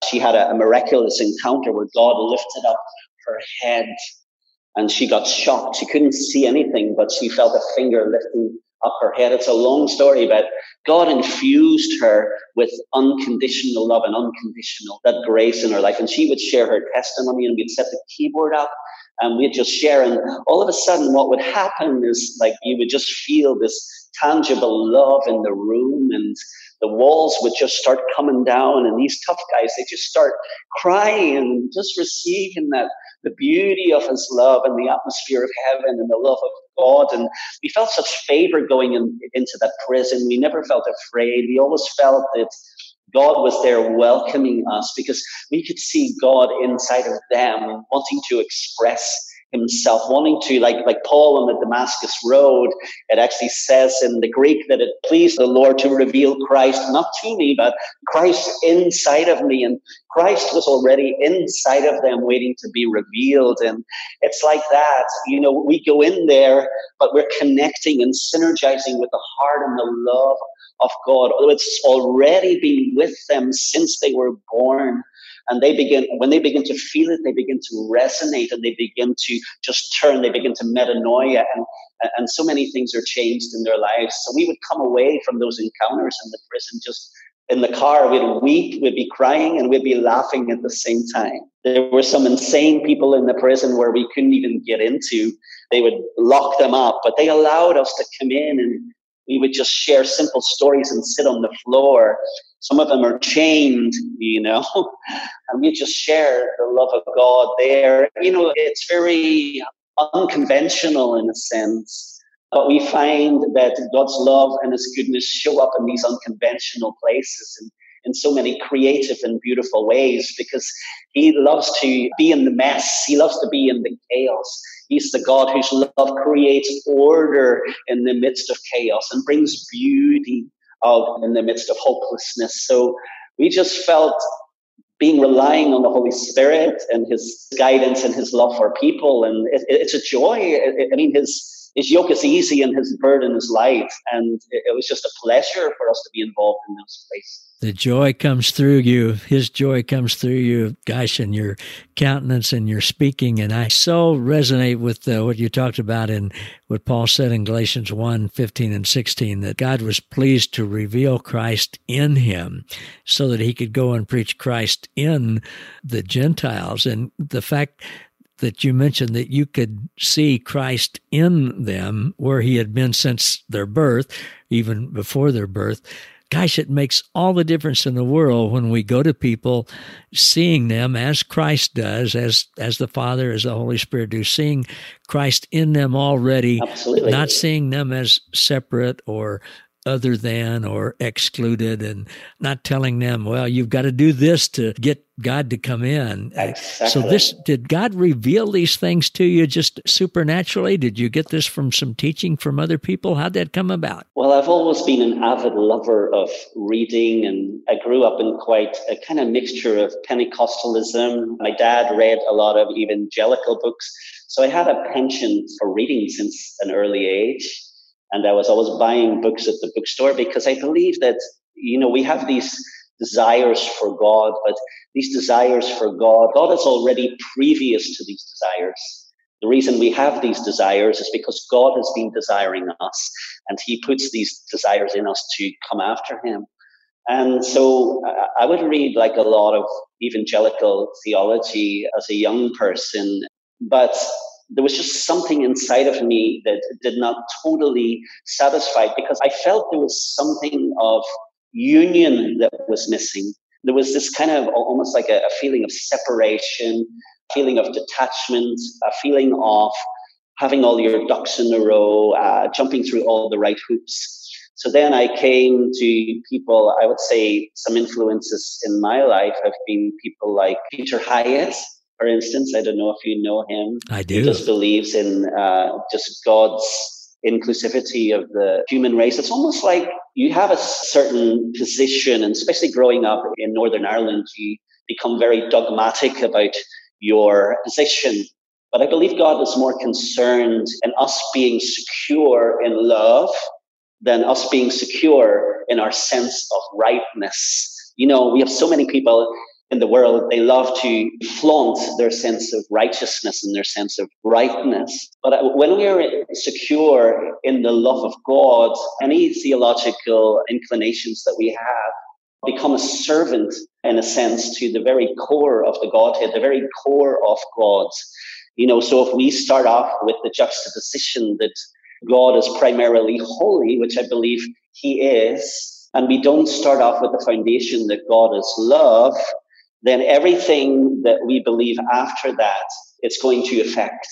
She 0.09 0.17
had 0.17 0.33
a, 0.33 0.49
a 0.49 0.55
miraculous 0.55 1.21
encounter 1.21 1.71
where 1.71 1.87
God 1.95 2.15
lifted 2.17 2.67
up 2.67 2.79
her 3.27 3.39
head 3.61 3.87
and 4.75 4.89
she 4.89 5.07
got 5.07 5.27
shocked. 5.27 5.77
She 5.77 5.85
couldn't 5.85 6.13
see 6.13 6.47
anything, 6.47 6.95
but 6.97 7.11
she 7.11 7.29
felt 7.29 7.55
a 7.55 7.61
finger 7.75 8.09
lifting 8.11 8.59
up 8.85 8.97
her 9.01 9.13
head. 9.13 9.31
It's 9.31 9.47
a 9.47 9.53
long 9.53 9.87
story, 9.87 10.27
but 10.27 10.45
God 10.85 11.09
infused 11.09 11.99
her 12.01 12.31
with 12.55 12.69
unconditional 12.93 13.87
love 13.87 14.03
and 14.05 14.15
unconditional 14.15 14.99
that 15.03 15.23
grace 15.25 15.63
in 15.63 15.71
her 15.71 15.79
life. 15.79 15.99
And 15.99 16.09
she 16.09 16.29
would 16.29 16.39
share 16.39 16.67
her 16.67 16.81
testimony, 16.93 17.45
and 17.45 17.55
we'd 17.55 17.69
set 17.69 17.87
the 17.91 18.01
keyboard 18.15 18.53
up, 18.53 18.71
and 19.21 19.37
we'd 19.37 19.53
just 19.53 19.71
share. 19.71 20.03
And 20.03 20.19
all 20.47 20.61
of 20.61 20.69
a 20.69 20.73
sudden, 20.73 21.13
what 21.13 21.29
would 21.29 21.41
happen 21.41 22.03
is 22.05 22.37
like 22.39 22.53
you 22.63 22.77
would 22.77 22.89
just 22.89 23.07
feel 23.07 23.57
this 23.57 24.09
tangible 24.21 24.91
love 24.91 25.21
in 25.27 25.41
the 25.41 25.53
room, 25.53 26.11
and 26.11 26.35
the 26.85 26.93
walls 26.93 27.35
would 27.41 27.53
just 27.57 27.75
start 27.75 27.99
coming 28.15 28.43
down. 28.43 28.85
And 28.85 28.99
these 28.99 29.19
tough 29.25 29.41
guys, 29.51 29.71
they 29.77 29.85
just 29.89 30.03
start 30.03 30.33
crying 30.71 31.37
and 31.37 31.71
just 31.73 31.97
receiving 31.97 32.69
that 32.69 32.89
the 33.23 33.31
beauty 33.31 33.91
of 33.91 34.07
his 34.07 34.27
love 34.31 34.61
and 34.65 34.77
the 34.77 34.91
atmosphere 34.91 35.43
of 35.43 35.49
heaven 35.67 35.97
and 35.99 36.09
the 36.09 36.17
love 36.17 36.37
of 36.43 36.51
God. 36.77 37.07
And 37.17 37.29
we 37.63 37.69
felt 37.69 37.89
such 37.89 38.09
favor 38.27 38.61
going 38.61 38.93
in, 38.93 39.19
into 39.33 39.57
that 39.61 39.73
prison. 39.87 40.27
We 40.27 40.37
never 40.37 40.63
felt 40.63 40.85
afraid. 40.87 41.45
We 41.47 41.57
always 41.59 41.87
felt 41.99 42.23
that 42.35 42.49
God 43.13 43.41
was 43.41 43.61
there 43.63 43.97
welcoming 43.97 44.63
us 44.71 44.93
because 44.95 45.23
we 45.51 45.65
could 45.65 45.79
see 45.79 46.15
God 46.21 46.49
inside 46.61 47.07
of 47.07 47.19
them, 47.31 47.83
wanting 47.91 48.21
to 48.29 48.39
express 48.39 49.17
himself, 49.51 50.01
wanting 50.09 50.39
to, 50.47 50.59
like, 50.59 50.85
like 50.85 51.03
Paul 51.05 51.39
on 51.39 51.47
the 51.47 51.59
Damascus 51.63 52.13
Road, 52.25 52.69
it 53.09 53.19
actually 53.19 53.49
says 53.49 53.95
in 54.01 54.19
the 54.19 54.29
Greek 54.29 54.67
that 54.67 54.81
it 54.81 54.89
pleased 55.05 55.37
the 55.37 55.45
Lord 55.45 55.77
to 55.79 55.89
reveal 55.89 56.35
Christ, 56.45 56.81
not 56.89 57.07
to 57.23 57.37
me, 57.37 57.55
but 57.57 57.75
Christ 58.07 58.49
inside 58.63 59.29
of 59.29 59.43
me. 59.43 59.63
And 59.63 59.79
Christ 60.11 60.53
was 60.53 60.65
already 60.65 61.15
inside 61.19 61.85
of 61.85 62.01
them 62.01 62.21
waiting 62.21 62.55
to 62.59 62.69
be 62.73 62.85
revealed. 62.85 63.59
And 63.63 63.83
it's 64.21 64.41
like 64.43 64.63
that. 64.71 65.05
You 65.27 65.39
know, 65.39 65.51
we 65.51 65.83
go 65.83 66.01
in 66.01 66.27
there, 66.27 66.69
but 66.99 67.13
we're 67.13 67.29
connecting 67.39 68.01
and 68.01 68.13
synergizing 68.13 68.99
with 68.99 69.09
the 69.11 69.23
heart 69.37 69.61
and 69.67 69.79
the 69.79 70.11
love 70.11 70.37
of 70.81 70.91
God. 71.05 71.31
Although 71.31 71.51
it's 71.51 71.81
already 71.85 72.59
been 72.59 72.93
with 72.95 73.15
them 73.29 73.53
since 73.53 73.99
they 73.99 74.13
were 74.13 74.31
born 74.51 75.03
and 75.49 75.61
they 75.61 75.75
begin 75.75 76.07
when 76.17 76.29
they 76.29 76.39
begin 76.39 76.63
to 76.63 76.77
feel 76.77 77.09
it 77.09 77.19
they 77.23 77.31
begin 77.31 77.59
to 77.59 77.75
resonate 77.91 78.51
and 78.51 78.63
they 78.63 78.75
begin 78.77 79.13
to 79.17 79.39
just 79.63 79.95
turn 79.99 80.21
they 80.21 80.29
begin 80.29 80.53
to 80.53 80.63
metanoia 80.63 81.43
and 81.55 81.65
and 82.17 82.29
so 82.29 82.43
many 82.43 82.71
things 82.71 82.93
are 82.93 83.03
changed 83.05 83.53
in 83.53 83.63
their 83.63 83.77
lives. 83.77 84.15
So 84.23 84.33
we 84.35 84.45
would 84.47 84.57
come 84.69 84.81
away 84.81 85.21
from 85.25 85.39
those 85.39 85.59
encounters 85.59 86.17
in 86.23 86.31
the 86.31 86.39
prison 86.49 86.79
just 86.83 87.11
in 87.49 87.61
the 87.61 87.69
car. 87.69 88.09
We'd 88.09 88.41
weep 88.41 88.81
we'd 88.81 88.95
be 88.95 89.09
crying 89.09 89.59
and 89.59 89.69
we'd 89.69 89.83
be 89.83 89.95
laughing 89.95 90.51
at 90.51 90.61
the 90.61 90.69
same 90.69 91.05
time. 91.13 91.39
There 91.63 91.83
were 91.83 92.03
some 92.03 92.25
insane 92.25 92.85
people 92.85 93.13
in 93.15 93.25
the 93.25 93.33
prison 93.35 93.77
where 93.77 93.91
we 93.91 94.07
couldn't 94.13 94.33
even 94.33 94.63
get 94.65 94.81
into. 94.81 95.31
They 95.71 95.81
would 95.81 95.95
lock 96.17 96.57
them 96.59 96.73
up 96.73 97.01
but 97.03 97.15
they 97.17 97.29
allowed 97.29 97.77
us 97.77 97.93
to 97.95 98.05
come 98.19 98.31
in 98.31 98.59
and 98.59 98.93
we 99.27 99.39
would 99.39 99.53
just 99.53 99.71
share 99.71 100.03
simple 100.03 100.41
stories 100.41 100.91
and 100.91 101.05
sit 101.05 101.25
on 101.25 101.41
the 101.41 101.55
floor 101.63 102.19
some 102.65 102.79
of 102.79 102.87
them 102.87 103.03
are 103.03 103.19
chained, 103.19 103.93
you 104.17 104.41
know, 104.41 104.65
and 105.49 105.61
we 105.61 105.71
just 105.71 105.91
share 105.91 106.49
the 106.57 106.65
love 106.65 106.89
of 106.95 107.03
God 107.15 107.53
there. 107.59 108.09
You 108.21 108.31
know, 108.31 108.53
it's 108.55 108.87
very 108.89 109.61
unconventional 110.15 111.15
in 111.15 111.29
a 111.29 111.35
sense, 111.35 112.19
but 112.51 112.67
we 112.67 112.79
find 112.87 113.43
that 113.53 113.77
God's 113.93 114.15
love 114.17 114.57
and 114.63 114.71
His 114.71 114.91
goodness 114.95 115.29
show 115.29 115.61
up 115.61 115.73
in 115.77 115.85
these 115.85 116.03
unconventional 116.03 116.95
places 117.03 117.55
and 117.61 117.71
in 118.03 118.15
so 118.15 118.33
many 118.33 118.59
creative 118.61 119.17
and 119.21 119.39
beautiful 119.41 119.87
ways 119.87 120.33
because 120.35 120.67
He 121.11 121.37
loves 121.37 121.71
to 121.81 122.09
be 122.17 122.31
in 122.31 122.45
the 122.45 122.51
mess, 122.51 123.03
He 123.05 123.15
loves 123.15 123.39
to 123.41 123.47
be 123.49 123.67
in 123.67 123.83
the 123.83 123.95
chaos. 124.11 124.61
He's 124.89 125.11
the 125.11 125.21
God 125.21 125.51
whose 125.51 125.71
love 125.71 126.15
creates 126.23 126.83
order 126.87 127.61
in 127.85 128.05
the 128.05 128.15
midst 128.15 128.49
of 128.49 128.57
chaos 128.73 129.07
and 129.11 129.23
brings 129.23 129.67
beauty 129.67 130.47
out 130.85 131.21
in 131.23 131.33
the 131.33 131.41
midst 131.41 131.69
of 131.69 131.77
hopelessness. 131.79 132.65
So 132.67 132.95
we 133.37 133.49
just 133.49 133.85
felt 133.85 134.15
being 134.99 135.19
relying 135.19 135.73
on 135.73 135.81
the 135.81 135.89
Holy 135.89 136.11
Spirit 136.11 136.81
and 136.89 137.05
His 137.09 137.47
guidance 137.57 138.03
and 138.03 138.13
His 138.13 138.33
love 138.33 138.55
for 138.55 138.73
people, 138.79 139.23
and 139.23 139.47
it, 139.51 139.63
it's 139.67 139.93
a 139.93 140.01
joy. 140.01 140.57
I 140.91 140.95
mean, 140.95 141.13
His 141.13 141.54
his 141.75 141.91
yoke 141.91 142.09
is 142.09 142.23
easy 142.23 142.61
and 142.61 142.75
his 142.75 142.95
burden 142.97 143.35
is 143.35 143.51
light. 143.51 143.91
And 144.11 144.41
it, 144.49 144.73
was 144.73 144.87
just 144.87 145.05
a 145.05 145.11
pleasure 145.21 145.73
for 145.77 145.89
us 145.89 146.01
to 146.03 146.09
be 146.13 146.21
involved 146.21 146.59
in 146.69 146.75
those 146.75 147.05
places. 147.11 147.41
The 147.61 147.73
joy 147.73 148.13
comes 148.13 148.51
through 148.51 148.77
you. 148.77 149.13
His 149.13 149.49
joy 149.49 149.83
comes 149.83 150.15
through 150.15 150.31
you, 150.31 150.75
gosh, 150.85 151.19
and 151.19 151.33
your 151.33 151.57
countenance 151.95 152.53
and 152.53 152.69
your 152.69 152.81
speaking. 152.81 153.39
And 153.39 153.51
I 153.51 153.67
so 153.67 154.15
resonate 154.15 154.79
with 154.79 155.07
uh, 155.07 155.25
what 155.25 155.37
you 155.37 155.49
talked 155.49 155.79
about 155.79 156.09
in 156.09 156.31
what 156.67 156.85
Paul 156.85 157.07
said 157.07 157.31
in 157.31 157.43
Galatians 157.43 157.91
1 157.91 158.29
15 158.29 158.71
and 158.73 158.87
16 158.87 159.39
that 159.41 159.57
God 159.57 159.81
was 159.81 159.99
pleased 159.99 160.53
to 160.53 160.65
reveal 160.65 161.19
Christ 161.19 161.79
in 161.87 162.17
him 162.17 162.65
so 163.03 163.27
that 163.29 163.39
he 163.39 163.53
could 163.53 163.73
go 163.73 163.93
and 163.93 164.07
preach 164.07 164.37
Christ 164.37 164.87
in 164.95 165.41
the 165.83 166.03
Gentiles. 166.03 166.85
And 166.85 167.11
the 167.17 167.41
fact 167.41 167.81
that 168.45 168.63
you 168.63 168.73
mentioned 168.73 169.15
that 169.15 169.31
you 169.31 169.47
could 169.47 169.89
see 169.99 170.37
Christ 170.37 170.99
in 171.11 171.65
them 171.65 172.13
where 172.17 172.41
he 172.41 172.57
had 172.57 172.75
been 172.75 172.93
since 172.93 173.43
their 173.49 173.65
birth, 173.65 174.07
even 174.51 174.91
before 174.91 175.31
their 175.31 175.47
birth. 175.47 175.81
Gosh, 176.29 176.59
it 176.59 176.69
makes 176.69 177.03
all 177.15 177.33
the 177.33 177.43
difference 177.43 177.85
in 177.87 177.95
the 177.95 178.03
world 178.03 178.51
when 178.51 178.69
we 178.69 178.83
go 178.83 179.01
to 179.01 179.13
people 179.13 179.67
seeing 180.13 180.67
them 180.67 180.95
as 180.95 181.23
Christ 181.23 181.73
does, 181.73 182.15
as 182.15 182.45
as 182.57 182.77
the 182.77 182.87
Father, 182.87 183.31
as 183.31 183.43
the 183.43 183.53
Holy 183.53 183.77
Spirit 183.77 184.11
do, 184.11 184.23
seeing 184.23 184.65
Christ 185.07 185.47
in 185.51 185.73
them 185.73 185.95
already, 185.95 186.59
Absolutely. 186.61 187.11
not 187.11 187.31
seeing 187.31 187.69
them 187.71 187.91
as 187.91 188.19
separate 188.33 189.01
or 189.05 189.41
other 189.85 190.17
than 190.17 190.65
or 190.65 190.95
excluded 190.99 191.81
and 191.81 192.07
not 192.39 192.63
telling 192.63 192.99
them, 192.99 193.25
well, 193.25 193.47
you've 193.47 193.69
got 193.69 193.83
to 193.83 193.91
do 193.91 194.11
this 194.11 194.47
to 194.49 194.73
get 194.73 195.05
God 195.21 195.49
to 195.51 195.57
come 195.57 195.83
in. 195.83 196.33
Uh, 196.37 196.41
exactly. 196.41 196.89
So 196.89 197.07
this 197.07 197.33
did 197.45 197.69
God 197.69 197.95
reveal 197.95 198.51
these 198.51 198.75
things 198.75 199.09
to 199.11 199.23
you 199.23 199.47
just 199.47 199.79
supernaturally? 199.85 200.77
Did 200.77 200.99
you 200.99 201.07
get 201.07 201.29
this 201.29 201.45
from 201.45 201.71
some 201.71 201.95
teaching 201.95 202.35
from 202.35 202.59
other 202.59 202.77
people? 202.77 203.15
How'd 203.15 203.33
that 203.33 203.53
come 203.53 203.71
about? 203.71 204.07
Well, 204.15 204.33
I've 204.33 204.49
always 204.49 204.81
been 204.81 205.01
an 205.01 205.23
avid 205.23 205.53
lover 205.53 206.13
of 206.13 206.29
reading 206.55 207.25
and 207.25 207.61
I 207.69 207.75
grew 207.81 208.03
up 208.03 208.19
in 208.19 208.37
quite 208.39 208.75
a 208.89 208.97
kind 208.97 209.19
of 209.19 209.29
mixture 209.29 209.77
of 209.77 209.95
Pentecostalism. 210.07 211.37
My 211.39 211.51
dad 211.51 211.95
read 211.95 212.19
a 212.29 212.33
lot 212.33 212.57
of 212.57 212.75
evangelical 212.75 213.59
books. 213.61 213.93
So 214.27 214.43
I 214.43 214.47
had 214.47 214.67
a 214.67 214.83
penchant 214.91 215.49
for 215.59 215.71
reading 215.71 216.09
since 216.09 216.55
an 216.61 216.71
early 216.71 217.05
age. 217.05 217.61
And 218.11 218.27
I 218.27 218.33
was 218.33 218.47
always 218.47 218.79
buying 218.79 219.21
books 219.21 219.47
at 219.47 219.55
the 219.61 219.71
bookstore 219.75 220.13
because 220.13 220.47
I 220.47 220.59
believe 220.59 220.99
that, 220.99 221.17
you 221.55 221.79
know, 221.79 221.89
we 221.89 222.03
have 222.03 222.27
these 222.27 222.55
desires 222.99 223.65
for 223.79 223.97
God, 223.97 224.33
but 224.45 224.55
these 224.93 225.13
desires 225.13 225.69
for 225.77 225.93
God, 225.93 226.29
God 226.33 226.53
is 226.53 226.61
already 226.61 227.15
previous 227.35 227.97
to 227.97 228.05
these 228.05 228.23
desires. 228.23 229.11
The 229.41 229.49
reason 229.49 229.79
we 229.79 229.91
have 229.91 230.21
these 230.21 230.41
desires 230.41 230.99
is 230.99 231.09
because 231.11 231.45
God 231.51 231.73
has 231.75 231.91
been 231.95 232.11
desiring 232.13 232.67
us 232.79 233.11
and 233.49 233.57
he 233.65 233.81
puts 233.85 234.11
these 234.11 234.41
desires 234.49 234.95
in 234.95 235.07
us 235.07 235.23
to 235.37 235.51
come 235.69 235.81
after 235.81 236.21
him. 236.23 236.45
And 237.07 237.45
so 237.45 238.01
I 238.39 238.45
would 238.45 238.61
read 238.61 238.95
like 238.95 239.15
a 239.17 239.21
lot 239.21 239.53
of 239.53 239.65
evangelical 240.01 240.91
theology 241.03 241.85
as 241.97 242.09
a 242.09 242.15
young 242.15 242.53
person, 242.55 243.21
but 243.61 243.95
there 244.49 244.63
was 244.63 244.75
just 244.75 245.05
something 245.05 245.41
inside 245.41 245.87
of 245.87 246.03
me 246.03 246.41
that 246.45 246.61
did 246.81 246.97
not 246.97 247.17
totally 247.43 248.01
satisfy 248.25 248.87
because 248.95 249.19
I 249.23 249.29
felt 249.29 249.67
there 249.71 249.79
was 249.79 250.15
something 250.15 250.73
of 250.79 251.03
union 251.51 252.37
that 252.39 252.51
was 252.67 252.89
missing. 252.89 253.33
There 253.63 253.73
was 253.73 253.93
this 253.93 254.09
kind 254.09 254.31
of 254.31 254.47
almost 254.49 254.93
like 254.93 255.09
a, 255.09 255.17
a 255.17 255.29
feeling 255.41 255.63
of 255.63 255.71
separation, 255.71 256.85
feeling 257.33 257.57
of 257.57 257.73
detachment, 257.73 258.59
a 258.87 258.91
feeling 259.01 259.33
of 259.41 259.71
having 260.37 260.63
all 260.63 260.79
your 260.79 261.07
ducks 261.07 261.39
in 261.39 261.53
a 261.53 261.59
row, 261.59 262.11
uh, 262.11 262.47
jumping 262.49 262.83
through 262.83 263.03
all 263.07 263.29
the 263.29 263.39
right 263.39 263.57
hoops. 263.67 264.21
So 264.55 264.71
then 264.71 264.93
I 264.93 265.15
came 265.15 265.71
to 265.73 266.21
people, 266.29 266.75
I 266.81 266.85
would 266.85 266.99
say 266.99 267.49
some 267.55 267.75
influences 267.75 268.61
in 268.65 268.79
my 268.79 269.03
life 269.03 269.35
have 269.43 269.53
been 269.67 269.91
people 270.01 270.33
like 270.33 270.57
Peter 270.71 270.99
Hiett, 270.99 271.55
for 271.97 272.07
instance. 272.07 272.53
I 272.55 272.61
don't 272.61 272.77
know 272.77 272.91
if 272.91 273.05
you 273.05 273.21
know 273.21 273.45
him. 273.47 273.79
I 273.89 274.03
do. 274.03 274.15
He 274.19 274.23
just 274.23 274.45
believes 274.45 274.95
in 274.95 275.29
uh, 275.37 275.77
just 275.91 276.23
God's 276.25 276.65
inclusivity 277.25 278.15
of 278.15 278.29
the 278.29 278.63
human 278.69 278.95
race. 278.95 279.17
It's 279.17 279.31
almost 279.31 279.63
like 279.63 279.89
you 280.15 280.31
have 280.33 280.51
a 280.51 280.57
certain 280.57 281.51
position, 281.57 282.23
and 282.23 282.31
especially 282.31 282.71
growing 282.71 283.05
up 283.05 283.23
in 283.37 283.53
Northern 283.53 283.85
Ireland, 283.85 284.27
you 284.37 284.57
become 284.87 285.19
very 285.19 285.49
dogmatic 285.49 286.21
about 286.21 286.55
your 286.99 287.57
position. 287.63 288.25
But 288.71 288.81
I 288.81 288.87
believe 288.87 289.17
God 289.17 289.41
is 289.41 289.55
more 289.57 289.77
concerned 289.79 290.67
in 290.83 290.91
us 290.99 291.21
being 291.33 291.59
secure 291.59 292.61
in 292.63 292.73
love 292.75 293.29
than 294.01 294.23
us 294.23 294.47
being 294.49 294.69
secure 294.69 295.63
in 295.67 295.79
our 295.79 295.91
sense 295.91 296.47
of 296.53 296.61
rightness. 296.77 297.93
You 297.95 298.07
know, 298.07 298.29
we 298.29 298.39
have 298.39 298.49
so 298.49 298.69
many 298.69 298.85
people 298.85 299.33
in 299.71 299.79
the 299.79 299.87
world, 299.87 300.29
they 300.29 300.39
love 300.39 300.69
to 300.81 301.11
flaunt 301.39 301.79
their 301.97 302.11
sense 302.11 302.53
of 302.53 302.63
righteousness 302.69 303.43
and 303.43 303.55
their 303.55 303.63
sense 303.63 303.97
of 303.97 304.09
rightness. 304.23 305.09
But 305.23 305.33
uh, 305.33 305.49
when 305.55 305.77
we 305.77 305.87
are 305.87 306.03
secure 306.33 307.37
in 307.43 307.63
the 307.63 307.71
love 307.71 308.05
of 308.05 308.13
God, 308.25 308.77
any 309.01 309.33
theological 309.33 310.41
inclinations 310.49 311.23
that 311.23 311.35
we 311.37 311.49
have 311.49 312.53
become 312.53 312.73
a 312.73 312.79
servant, 312.79 313.53
in 313.83 313.97
a 313.97 314.03
sense, 314.03 314.57
to 314.59 314.71
the 314.71 314.81
very 314.81 315.13
core 315.15 315.65
of 315.65 315.75
the 315.81 315.89
Godhead, 315.91 316.31
the 316.33 316.39
very 316.39 316.61
core 316.83 317.19
of 317.27 317.39
God. 317.57 317.87
You 318.55 318.67
know, 318.67 318.79
so 318.79 319.07
if 319.07 319.15
we 319.15 319.31
start 319.31 319.65
off 319.65 319.91
with 320.03 320.15
the 320.23 320.29
juxtaposition 320.29 321.37
that 321.39 321.53
God 322.07 322.37
is 322.37 322.47
primarily 322.59 323.19
holy, 323.21 323.79
which 323.79 323.97
I 323.97 324.07
believe 324.07 324.45
he 324.73 325.01
is, 325.01 325.89
and 325.95 326.07
we 326.07 326.21
don't 326.21 326.47
start 326.47 326.81
off 326.81 327.01
with 327.01 327.13
the 327.13 327.25
foundation 327.25 327.87
that 327.87 328.01
God 328.07 328.37
is 328.37 328.53
love, 328.57 329.15
then 329.85 330.01
everything 330.01 331.01
that 331.03 331.19
we 331.25 331.41
believe 331.41 331.77
after 331.93 332.35
that, 332.35 332.65
it's 333.01 333.21
going 333.21 333.45
to 333.45 333.61
affect. 333.61 334.07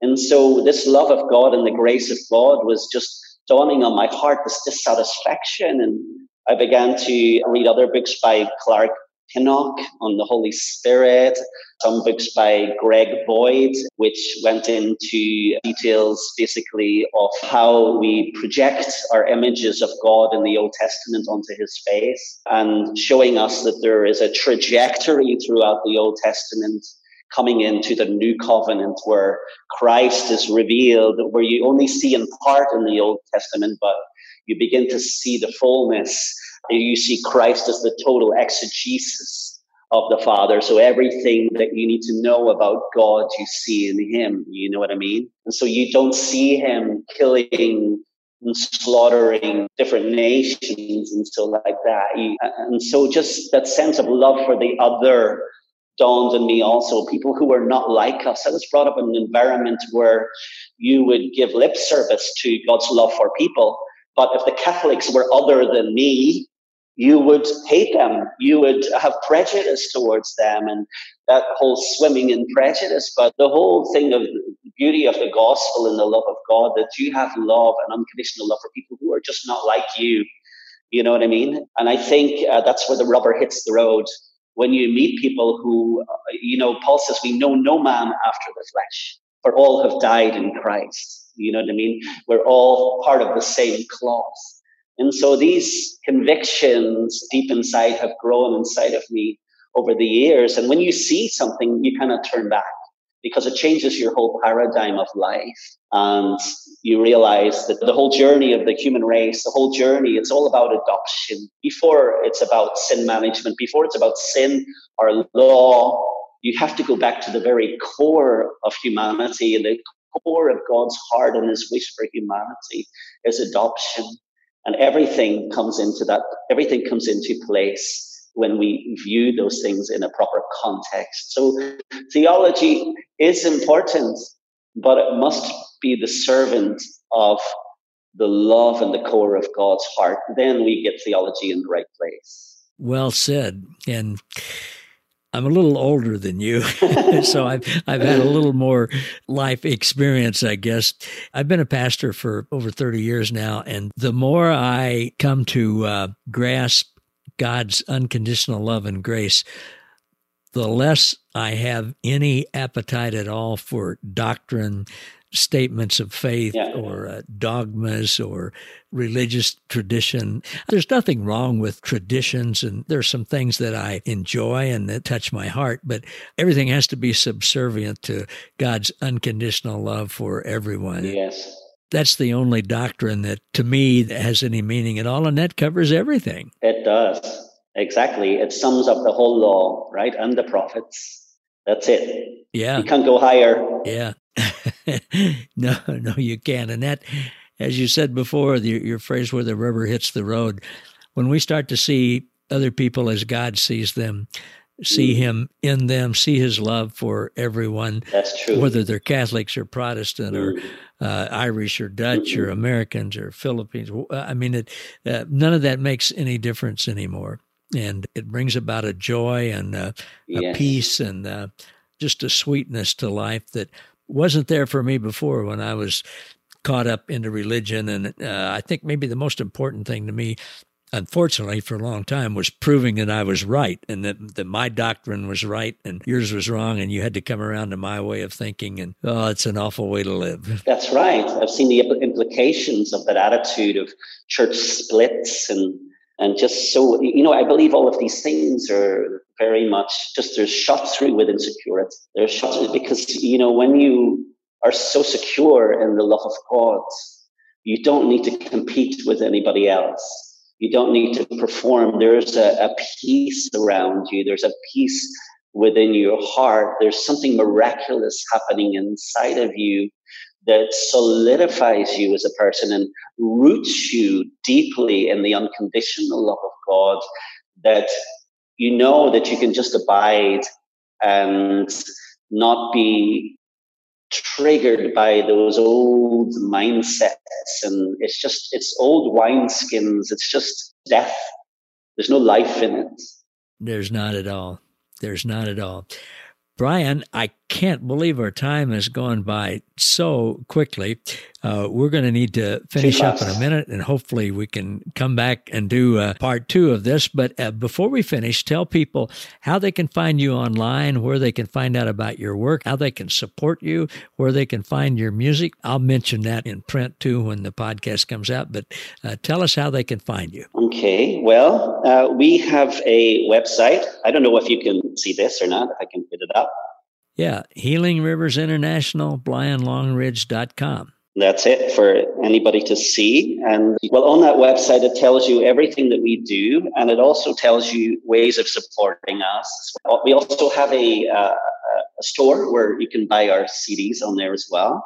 And 0.00 0.18
so 0.18 0.62
this 0.64 0.86
love 0.86 1.10
of 1.10 1.28
God 1.28 1.52
and 1.52 1.66
the 1.66 1.72
grace 1.72 2.10
of 2.10 2.18
God 2.30 2.64
was 2.64 2.88
just 2.92 3.10
dawning 3.48 3.82
on 3.82 3.96
my 3.96 4.06
heart, 4.06 4.38
this 4.44 4.62
dissatisfaction. 4.64 5.80
And 5.80 6.00
I 6.48 6.54
began 6.54 6.96
to 6.96 7.42
read 7.48 7.66
other 7.66 7.88
books 7.88 8.14
by 8.22 8.48
Clark 8.60 8.92
Pinnock 9.32 9.78
on 10.00 10.16
the 10.16 10.24
Holy 10.24 10.52
Spirit, 10.52 11.38
some 11.80 12.02
books 12.04 12.30
by 12.34 12.68
Greg 12.78 13.08
Boyd, 13.26 13.72
which 13.96 14.18
went 14.42 14.68
into 14.68 15.58
details 15.62 16.32
basically 16.36 17.06
of 17.18 17.30
how 17.42 17.98
we 17.98 18.32
project 18.32 18.90
our 19.12 19.26
images 19.26 19.82
of 19.82 19.90
God 20.02 20.34
in 20.34 20.42
the 20.42 20.56
Old 20.56 20.72
Testament 20.72 21.26
onto 21.28 21.54
his 21.58 21.80
face 21.88 22.40
and 22.50 22.96
showing 22.98 23.38
us 23.38 23.62
that 23.64 23.78
there 23.82 24.04
is 24.04 24.20
a 24.20 24.32
trajectory 24.32 25.36
throughout 25.46 25.80
the 25.84 25.96
Old 25.96 26.18
Testament 26.22 26.84
coming 27.34 27.60
into 27.60 27.94
the 27.94 28.04
new 28.04 28.36
covenant 28.36 29.00
where 29.04 29.38
Christ 29.70 30.30
is 30.30 30.50
revealed, 30.50 31.20
where 31.30 31.42
you 31.42 31.64
only 31.64 31.86
see 31.86 32.14
in 32.14 32.26
part 32.44 32.68
in 32.74 32.84
the 32.84 33.00
Old 33.00 33.18
Testament, 33.32 33.78
but 33.80 33.94
you 34.46 34.56
begin 34.58 34.88
to 34.88 34.98
see 34.98 35.38
the 35.38 35.52
fullness 35.60 36.34
you 36.78 36.96
see 36.96 37.20
Christ 37.24 37.68
as 37.68 37.80
the 37.82 37.96
total 38.04 38.32
exegesis 38.36 39.60
of 39.92 40.04
the 40.10 40.18
Father. 40.24 40.60
So 40.60 40.78
everything 40.78 41.48
that 41.54 41.74
you 41.74 41.86
need 41.86 42.02
to 42.02 42.22
know 42.22 42.50
about 42.50 42.82
God, 42.94 43.28
you 43.38 43.46
see 43.46 43.88
in 43.88 43.98
Him. 44.12 44.44
You 44.48 44.70
know 44.70 44.78
what 44.78 44.92
I 44.92 44.94
mean? 44.94 45.28
And 45.46 45.54
so 45.54 45.64
you 45.64 45.92
don't 45.92 46.14
see 46.14 46.56
Him 46.56 47.04
killing 47.16 48.02
and 48.42 48.56
slaughtering 48.56 49.68
different 49.76 50.12
nations 50.12 51.12
and 51.12 51.26
so 51.26 51.44
like 51.44 51.76
that. 51.84 52.06
And 52.14 52.82
so 52.82 53.10
just 53.10 53.50
that 53.52 53.66
sense 53.66 53.98
of 53.98 54.06
love 54.06 54.46
for 54.46 54.56
the 54.58 54.78
other 54.78 55.42
dawned 55.98 56.34
on 56.34 56.46
me 56.46 56.62
also. 56.62 57.04
People 57.06 57.34
who 57.34 57.44
were 57.46 57.66
not 57.66 57.90
like 57.90 58.26
us. 58.26 58.46
I 58.46 58.50
was 58.50 58.66
brought 58.70 58.86
up 58.86 58.96
in 58.96 59.10
an 59.10 59.16
environment 59.16 59.82
where 59.92 60.30
you 60.78 61.04
would 61.04 61.32
give 61.34 61.50
lip 61.50 61.76
service 61.76 62.32
to 62.38 62.58
God's 62.66 62.88
love 62.90 63.12
for 63.14 63.30
people. 63.36 63.76
But 64.16 64.30
if 64.34 64.44
the 64.44 64.52
Catholics 64.52 65.12
were 65.12 65.28
other 65.32 65.66
than 65.66 65.92
me, 65.94 66.46
you 67.00 67.18
would 67.18 67.46
hate 67.66 67.94
them. 67.94 68.24
You 68.38 68.60
would 68.60 68.84
have 69.00 69.14
prejudice 69.26 69.90
towards 69.90 70.34
them 70.36 70.68
and 70.68 70.86
that 71.28 71.44
whole 71.56 71.82
swimming 71.96 72.28
in 72.28 72.46
prejudice. 72.54 73.10
But 73.16 73.32
the 73.38 73.48
whole 73.48 73.90
thing 73.94 74.12
of 74.12 74.20
the 74.20 74.70
beauty 74.76 75.06
of 75.06 75.14
the 75.14 75.30
gospel 75.32 75.86
and 75.86 75.98
the 75.98 76.04
love 76.04 76.24
of 76.28 76.36
God, 76.46 76.72
that 76.76 76.90
you 76.98 77.10
have 77.14 77.32
love 77.38 77.74
and 77.82 77.94
unconditional 77.98 78.48
love 78.48 78.58
for 78.60 78.70
people 78.74 78.98
who 79.00 79.14
are 79.14 79.20
just 79.24 79.46
not 79.46 79.66
like 79.66 79.86
you. 79.96 80.26
You 80.90 81.02
know 81.02 81.12
what 81.12 81.22
I 81.22 81.26
mean? 81.26 81.66
And 81.78 81.88
I 81.88 81.96
think 81.96 82.46
uh, 82.46 82.60
that's 82.60 82.86
where 82.86 82.98
the 82.98 83.06
rubber 83.06 83.32
hits 83.32 83.64
the 83.64 83.72
road. 83.72 84.04
When 84.52 84.74
you 84.74 84.92
meet 84.92 85.22
people 85.22 85.58
who, 85.62 86.02
uh, 86.02 86.32
you 86.42 86.58
know, 86.58 86.78
Paul 86.84 86.98
says, 86.98 87.18
we 87.24 87.32
know 87.32 87.54
no 87.54 87.78
man 87.78 88.12
after 88.28 88.50
the 88.54 88.66
flesh, 88.72 89.18
for 89.42 89.54
all 89.54 89.88
have 89.88 90.02
died 90.02 90.36
in 90.36 90.52
Christ. 90.60 91.32
You 91.36 91.50
know 91.52 91.60
what 91.60 91.70
I 91.70 91.72
mean? 91.72 92.02
We're 92.28 92.44
all 92.44 93.02
part 93.06 93.22
of 93.22 93.34
the 93.34 93.40
same 93.40 93.86
cloth. 93.88 94.59
And 95.00 95.14
so 95.14 95.34
these 95.34 95.98
convictions 96.04 97.24
deep 97.30 97.50
inside 97.50 97.92
have 97.94 98.12
grown 98.20 98.54
inside 98.54 98.92
of 98.92 99.02
me 99.10 99.40
over 99.74 99.94
the 99.94 100.04
years. 100.04 100.58
And 100.58 100.68
when 100.68 100.78
you 100.80 100.92
see 100.92 101.26
something, 101.26 101.82
you 101.82 101.98
kind 101.98 102.12
of 102.12 102.20
turn 102.30 102.50
back 102.50 102.64
because 103.22 103.46
it 103.46 103.54
changes 103.54 103.98
your 103.98 104.14
whole 104.14 104.38
paradigm 104.44 104.98
of 104.98 105.08
life. 105.14 105.62
And 105.92 106.38
you 106.82 107.02
realize 107.02 107.66
that 107.66 107.80
the 107.80 107.94
whole 107.94 108.10
journey 108.10 108.52
of 108.52 108.66
the 108.66 108.74
human 108.74 109.02
race, 109.02 109.42
the 109.42 109.50
whole 109.50 109.72
journey, 109.72 110.12
it's 110.12 110.30
all 110.30 110.46
about 110.46 110.70
adoption. 110.70 111.48
Before 111.62 112.22
it's 112.22 112.42
about 112.42 112.76
sin 112.76 113.06
management, 113.06 113.56
before 113.56 113.86
it's 113.86 113.96
about 113.96 114.18
sin 114.18 114.66
or 114.98 115.24
law, 115.32 116.04
you 116.42 116.58
have 116.58 116.76
to 116.76 116.82
go 116.82 116.96
back 116.96 117.22
to 117.22 117.30
the 117.30 117.40
very 117.40 117.78
core 117.78 118.52
of 118.64 118.74
humanity 118.82 119.54
and 119.56 119.64
the 119.64 119.78
core 120.24 120.50
of 120.50 120.58
God's 120.70 120.98
heart 121.10 121.36
and 121.36 121.48
his 121.48 121.70
wish 121.72 121.90
for 121.96 122.06
humanity 122.12 122.86
is 123.24 123.40
adoption. 123.40 124.04
And 124.66 124.76
everything 124.76 125.50
comes 125.50 125.78
into 125.78 126.04
that, 126.04 126.20
everything 126.50 126.84
comes 126.84 127.08
into 127.08 127.40
place 127.46 128.06
when 128.34 128.58
we 128.58 128.96
view 129.02 129.32
those 129.34 129.60
things 129.62 129.90
in 129.90 130.02
a 130.02 130.10
proper 130.10 130.42
context. 130.62 131.32
So 131.32 131.76
theology 132.12 132.92
is 133.18 133.44
important, 133.44 134.18
but 134.76 134.98
it 134.98 135.16
must 135.16 135.52
be 135.80 135.98
the 136.00 136.06
servant 136.06 136.82
of 137.12 137.40
the 138.14 138.28
love 138.28 138.82
and 138.82 138.92
the 138.92 139.02
core 139.08 139.36
of 139.36 139.48
God's 139.56 139.84
heart. 139.96 140.18
Then 140.36 140.64
we 140.64 140.82
get 140.82 141.00
theology 141.04 141.50
in 141.50 141.62
the 141.62 141.68
right 141.68 141.86
place. 141.98 142.62
Well 142.78 143.10
said. 143.10 143.64
And 143.86 144.20
I'm 145.32 145.46
a 145.46 145.50
little 145.50 145.78
older 145.78 146.18
than 146.18 146.40
you, 146.40 146.60
so 147.22 147.46
I've 147.46 147.64
I've 147.86 148.00
had 148.00 148.20
a 148.20 148.24
little 148.24 148.52
more 148.52 148.88
life 149.28 149.64
experience, 149.64 150.42
I 150.42 150.56
guess. 150.56 150.94
I've 151.32 151.46
been 151.46 151.60
a 151.60 151.66
pastor 151.66 152.12
for 152.12 152.46
over 152.50 152.70
30 152.70 153.00
years 153.00 153.32
now, 153.32 153.62
and 153.64 153.92
the 153.96 154.12
more 154.12 154.50
I 154.50 155.12
come 155.18 155.44
to 155.46 155.86
uh, 155.86 156.08
grasp 156.30 156.88
God's 157.38 157.82
unconditional 157.88 158.62
love 158.62 158.86
and 158.86 159.04
grace, 159.04 159.44
the 160.52 160.66
less 160.66 161.14
I 161.34 161.50
have 161.52 161.94
any 162.02 162.46
appetite 162.52 163.14
at 163.14 163.28
all 163.28 163.56
for 163.56 163.98
doctrine, 164.12 164.86
statements 165.32 166.00
of 166.00 166.12
faith 166.12 166.54
yeah. 166.54 166.72
or 166.72 167.06
uh, 167.06 167.22
dogmas 167.38 168.18
or 168.18 168.52
religious 168.92 169.56
tradition. 169.68 170.42
There's 170.68 170.90
nothing 170.90 171.24
wrong 171.24 171.58
with 171.58 171.82
traditions, 171.82 172.62
and 172.62 172.84
there's 172.88 173.08
some 173.08 173.24
things 173.24 173.58
that 173.58 173.74
I 173.74 174.02
enjoy 174.04 174.70
and 174.70 174.88
that 174.88 175.04
touch 175.04 175.32
my 175.32 175.46
heart, 175.46 175.80
but 175.84 176.04
everything 176.36 176.68
has 176.68 176.86
to 176.88 176.96
be 176.96 177.12
subservient 177.12 178.02
to 178.02 178.26
God's 178.58 178.90
unconditional 179.00 179.82
love 179.82 180.10
for 180.10 180.42
everyone. 180.46 181.04
Yes. 181.04 181.56
That's 181.90 182.16
the 182.16 182.34
only 182.34 182.62
doctrine 182.62 183.22
that 183.22 183.40
to 183.54 183.64
me 183.64 184.04
has 184.04 184.42
any 184.42 184.62
meaning 184.62 184.98
at 184.98 185.06
all, 185.06 185.26
and 185.26 185.38
that 185.38 185.56
covers 185.56 185.92
everything. 185.92 186.52
It 186.62 186.84
does. 186.84 187.20
Exactly. 187.74 188.34
It 188.34 188.52
sums 188.52 188.88
up 188.88 189.02
the 189.04 189.12
whole 189.12 189.38
law, 189.38 189.88
right? 189.92 190.14
And 190.14 190.36
the 190.36 190.42
prophets. 190.42 191.36
That's 191.66 191.88
it. 191.88 192.46
Yeah. 192.52 192.78
You 192.78 192.84
can't 192.84 193.04
go 193.04 193.18
higher. 193.18 193.64
Yeah. 193.84 194.14
no, 195.56 195.76
no, 195.88 196.14
you 196.16 196.38
can't. 196.38 196.70
And 196.70 196.82
that, 196.82 197.02
as 197.58 197.78
you 197.78 197.88
said 197.88 198.14
before, 198.14 198.58
the, 198.58 198.68
your 198.68 198.98
phrase 198.98 199.32
where 199.32 199.44
the 199.44 199.56
rubber 199.56 199.86
hits 199.86 200.10
the 200.10 200.24
road, 200.24 200.62
when 201.14 201.28
we 201.28 201.38
start 201.38 201.68
to 201.68 201.76
see 201.76 202.26
other 202.50 202.70
people 202.70 203.08
as 203.08 203.24
God 203.24 203.58
sees 203.58 203.94
them, 203.94 204.28
see 204.82 205.14
mm. 205.14 205.16
Him 205.16 205.50
in 205.62 205.86
them, 205.86 206.14
see 206.14 206.38
His 206.38 206.58
love 206.58 206.92
for 206.92 207.32
everyone. 207.36 208.02
That's 208.10 208.44
true. 208.44 208.60
Whether 208.60 208.82
they're 208.82 208.98
Catholics 208.98 209.56
or 209.56 209.64
Protestant 209.64 210.34
mm. 210.34 210.40
or 210.40 211.06
uh, 211.06 211.28
Irish 211.30 211.80
or 211.80 211.88
Dutch 211.88 212.30
mm-hmm. 212.30 212.42
or 212.42 212.48
Americans 212.50 213.16
or 213.16 213.30
Philippines. 213.30 213.90
I 214.10 214.34
mean, 214.34 214.54
it, 214.54 214.70
uh, 215.06 215.24
none 215.28 215.52
of 215.52 215.62
that 215.62 215.80
makes 215.80 216.12
any 216.16 216.38
difference 216.38 216.88
anymore. 216.88 217.40
And 217.76 218.06
it 218.14 218.26
brings 218.26 218.56
about 218.56 218.84
a 218.84 218.92
joy 218.92 219.50
and 219.52 219.74
uh, 219.74 219.92
yes. 220.26 220.56
a 220.56 220.58
peace 220.58 221.00
and 221.00 221.26
uh, 221.26 221.48
just 222.00 222.22
a 222.22 222.30
sweetness 222.30 222.94
to 222.94 223.08
life 223.08 223.50
that 223.52 223.70
wasn't 224.10 224.48
there 224.48 224.66
for 224.66 224.82
me 224.82 224.98
before 224.98 225.44
when 225.44 225.60
I 225.60 225.74
was 225.74 226.02
caught 226.62 226.86
up 226.86 227.10
into 227.10 227.30
religion. 227.30 227.88
And 227.88 228.06
uh, 228.22 228.50
I 228.52 228.60
think 228.60 228.84
maybe 228.84 229.06
the 229.06 229.16
most 229.16 229.40
important 229.40 229.86
thing 229.86 230.06
to 230.06 230.12
me, 230.12 230.36
unfortunately, 230.92 231.60
for 231.60 231.76
a 231.76 231.78
long 231.78 232.04
time, 232.04 232.34
was 232.34 232.50
proving 232.50 232.96
that 232.96 233.10
I 233.10 233.22
was 233.22 233.44
right 233.44 233.78
and 233.88 234.04
that, 234.04 234.34
that 234.34 234.46
my 234.46 234.68
doctrine 234.68 235.26
was 235.26 235.44
right 235.44 235.76
and 235.84 236.02
yours 236.06 236.32
was 236.32 236.50
wrong. 236.50 236.80
And 236.80 236.92
you 236.92 237.02
had 237.02 237.14
to 237.14 237.20
come 237.20 237.40
around 237.40 237.70
to 237.70 237.76
my 237.76 238.00
way 238.00 238.22
of 238.22 238.32
thinking. 238.32 238.80
And 238.80 238.94
oh, 239.04 239.28
it's 239.28 239.46
an 239.46 239.56
awful 239.56 239.88
way 239.88 240.02
to 240.02 240.12
live. 240.12 240.62
That's 240.66 240.90
right. 240.92 241.24
I've 241.24 241.50
seen 241.50 241.68
the 241.68 241.80
implications 241.80 242.92
of 242.92 243.06
that 243.06 243.16
attitude 243.16 243.76
of 243.76 243.92
church 244.28 244.56
splits 244.56 245.48
and 245.48 245.78
And 246.20 246.36
just 246.36 246.72
so, 246.72 247.00
you 247.00 247.22
know, 247.22 247.32
I 247.32 247.44
believe 247.44 247.72
all 247.72 247.88
of 247.88 247.98
these 247.98 248.22
things 248.22 248.70
are 248.70 249.22
very 249.38 249.68
much 249.68 250.14
just 250.14 250.36
they're 250.36 250.46
shot 250.46 250.86
through 250.86 251.14
with 251.14 251.30
insecurity. 251.30 251.96
They're 252.14 252.28
shot 252.28 252.72
because, 252.74 253.08
you 253.22 253.38
know, 253.38 253.50
when 253.50 253.80
you 253.80 254.26
are 254.62 254.70
so 254.70 255.02
secure 255.02 255.72
in 255.72 255.96
the 255.96 256.04
love 256.04 256.20
of 256.22 256.32
God, 256.50 256.82
you 257.64 257.82
don't 257.82 258.08
need 258.10 258.24
to 258.24 258.36
compete 258.50 259.00
with 259.06 259.22
anybody 259.22 259.66
else. 259.66 260.02
You 260.58 260.70
don't 260.70 260.92
need 260.92 261.14
to 261.14 261.24
perform. 261.38 261.98
There's 261.98 262.36
a, 262.36 262.66
a 262.66 262.74
peace 263.00 263.48
around 263.54 264.08
you. 264.10 264.22
There's 264.22 264.44
a 264.44 264.52
peace 264.74 265.10
within 265.54 265.94
your 265.94 266.18
heart. 266.20 266.76
There's 266.80 267.04
something 267.04 267.34
miraculous 267.34 268.22
happening 268.30 268.74
inside 268.74 269.38
of 269.38 269.52
you 269.56 269.88
that 270.46 270.68
solidifies 270.72 271.98
you 271.98 272.14
as 272.14 272.24
a 272.24 272.30
person 272.38 272.72
and 272.72 272.88
roots 273.18 273.92
you 273.92 274.24
deeply 274.44 275.08
in 275.08 275.22
the 275.22 275.34
unconditional 275.34 276.24
love 276.26 276.38
of 276.42 276.50
God 276.68 277.02
that 277.64 277.88
you 278.56 278.76
know 278.76 279.10
that 279.10 279.30
you 279.30 279.38
can 279.38 279.52
just 279.52 279.74
abide 279.74 280.44
and 281.02 281.68
not 282.30 282.72
be 282.72 283.38
triggered 284.10 284.94
by 284.94 285.22
those 285.22 285.58
old 285.58 286.34
mindsets. 286.34 287.14
And 287.62 287.96
it's 288.00 288.20
just 288.20 288.48
it's 288.52 288.76
old 288.80 289.16
wineskins. 289.16 290.06
It's 290.10 290.30
just 290.30 290.74
death. 290.88 291.16
There's 291.96 292.10
no 292.10 292.18
life 292.18 292.62
in 292.62 292.76
it. 292.76 293.02
There's 293.60 293.92
not 293.92 294.14
at 294.14 294.26
all. 294.26 294.60
There's 295.00 295.24
not 295.24 295.48
at 295.48 295.58
all. 295.58 295.86
Brian 296.56 297.04
i 297.12 297.30
can't 297.50 297.86
believe 297.86 298.20
our 298.20 298.30
time 298.30 298.70
has 298.70 298.88
gone 298.88 299.22
by 299.22 299.60
so 299.76 300.44
quickly. 300.46 301.00
Uh, 301.42 301.66
we're 301.68 301.88
going 301.88 302.04
to 302.04 302.12
need 302.12 302.32
to 302.34 302.60
finish 302.70 303.00
up 303.00 303.20
in 303.20 303.28
a 303.28 303.38
minute, 303.40 303.66
and 303.66 303.82
hopefully 303.82 304.30
we 304.30 304.46
can 304.46 304.80
come 304.94 305.16
back 305.16 305.50
and 305.52 305.68
do 305.68 305.98
uh, 305.98 306.14
part 306.14 306.48
two 306.48 306.70
of 306.70 306.84
this. 306.84 307.08
But 307.08 307.38
uh, 307.40 307.50
before 307.50 307.88
we 307.88 308.02
finish, 308.02 308.44
tell 308.44 308.64
people 308.64 309.10
how 309.40 309.58
they 309.58 309.72
can 309.72 309.88
find 309.88 310.20
you 310.20 310.32
online, 310.32 311.02
where 311.02 311.18
they 311.18 311.32
can 311.32 311.46
find 311.46 311.76
out 311.76 311.88
about 311.88 312.20
your 312.20 312.36
work, 312.36 312.62
how 312.64 312.76
they 312.76 312.92
can 312.92 313.08
support 313.08 313.62
you, 313.62 313.88
where 314.14 314.30
they 314.30 314.46
can 314.46 314.62
find 314.62 314.96
your 314.96 315.10
music. 315.10 315.54
I'll 315.64 315.80
mention 315.80 316.20
that 316.22 316.46
in 316.46 316.62
print 316.62 317.00
too 317.00 317.20
when 317.20 317.42
the 317.42 317.52
podcast 317.52 318.06
comes 318.06 318.30
out. 318.30 318.52
But 318.52 318.66
uh, 319.02 319.16
tell 319.22 319.42
us 319.42 319.56
how 319.56 319.70
they 319.70 319.84
can 319.84 319.98
find 319.98 320.32
you. 320.32 320.46
Okay. 320.54 321.20
Well, 321.20 321.82
uh, 321.84 322.12
we 322.12 322.38
have 322.38 322.80
a 322.86 323.28
website. 323.28 323.84
I 324.04 324.12
don't 324.12 324.22
know 324.22 324.36
if 324.36 324.48
you 324.48 324.60
can 324.60 324.96
see 324.96 325.14
this 325.14 325.42
or 325.42 325.48
not. 325.48 325.68
If 325.70 325.76
I 325.80 325.86
can 325.90 326.04
put 326.04 326.20
it 326.20 326.30
up. 326.36 326.52
Yeah, 327.20 327.42
Healing 327.54 328.02
Rivers 328.02 328.38
International, 328.38 329.18
BrianLongridge.com. 329.18 330.90
That's 331.16 331.44
it 331.44 331.70
for 331.72 332.02
anybody 332.24 332.62
to 332.62 332.74
see. 332.74 333.38
And 333.46 333.76
well, 333.90 334.04
on 334.04 334.22
that 334.22 334.36
website, 334.36 334.82
it 334.84 334.98
tells 334.98 335.28
you 335.28 335.44
everything 335.44 335.90
that 335.90 336.00
we 336.00 336.16
do, 336.16 336.72
and 336.76 336.88
it 336.88 336.98
also 336.98 337.34
tells 337.34 337.74
you 337.74 338.00
ways 338.06 338.38
of 338.38 338.48
supporting 338.48 339.20
us. 339.20 339.74
We 340.02 340.14
also 340.14 340.48
have 340.48 340.72
a, 340.72 341.08
uh, 341.08 341.34
a 341.98 342.02
store 342.02 342.50
where 342.50 342.80
you 342.80 342.88
can 342.88 343.06
buy 343.06 343.28
our 343.28 343.44
CDs 343.44 344.00
on 344.02 344.16
there 344.16 344.32
as 344.32 344.48
well. 344.50 344.82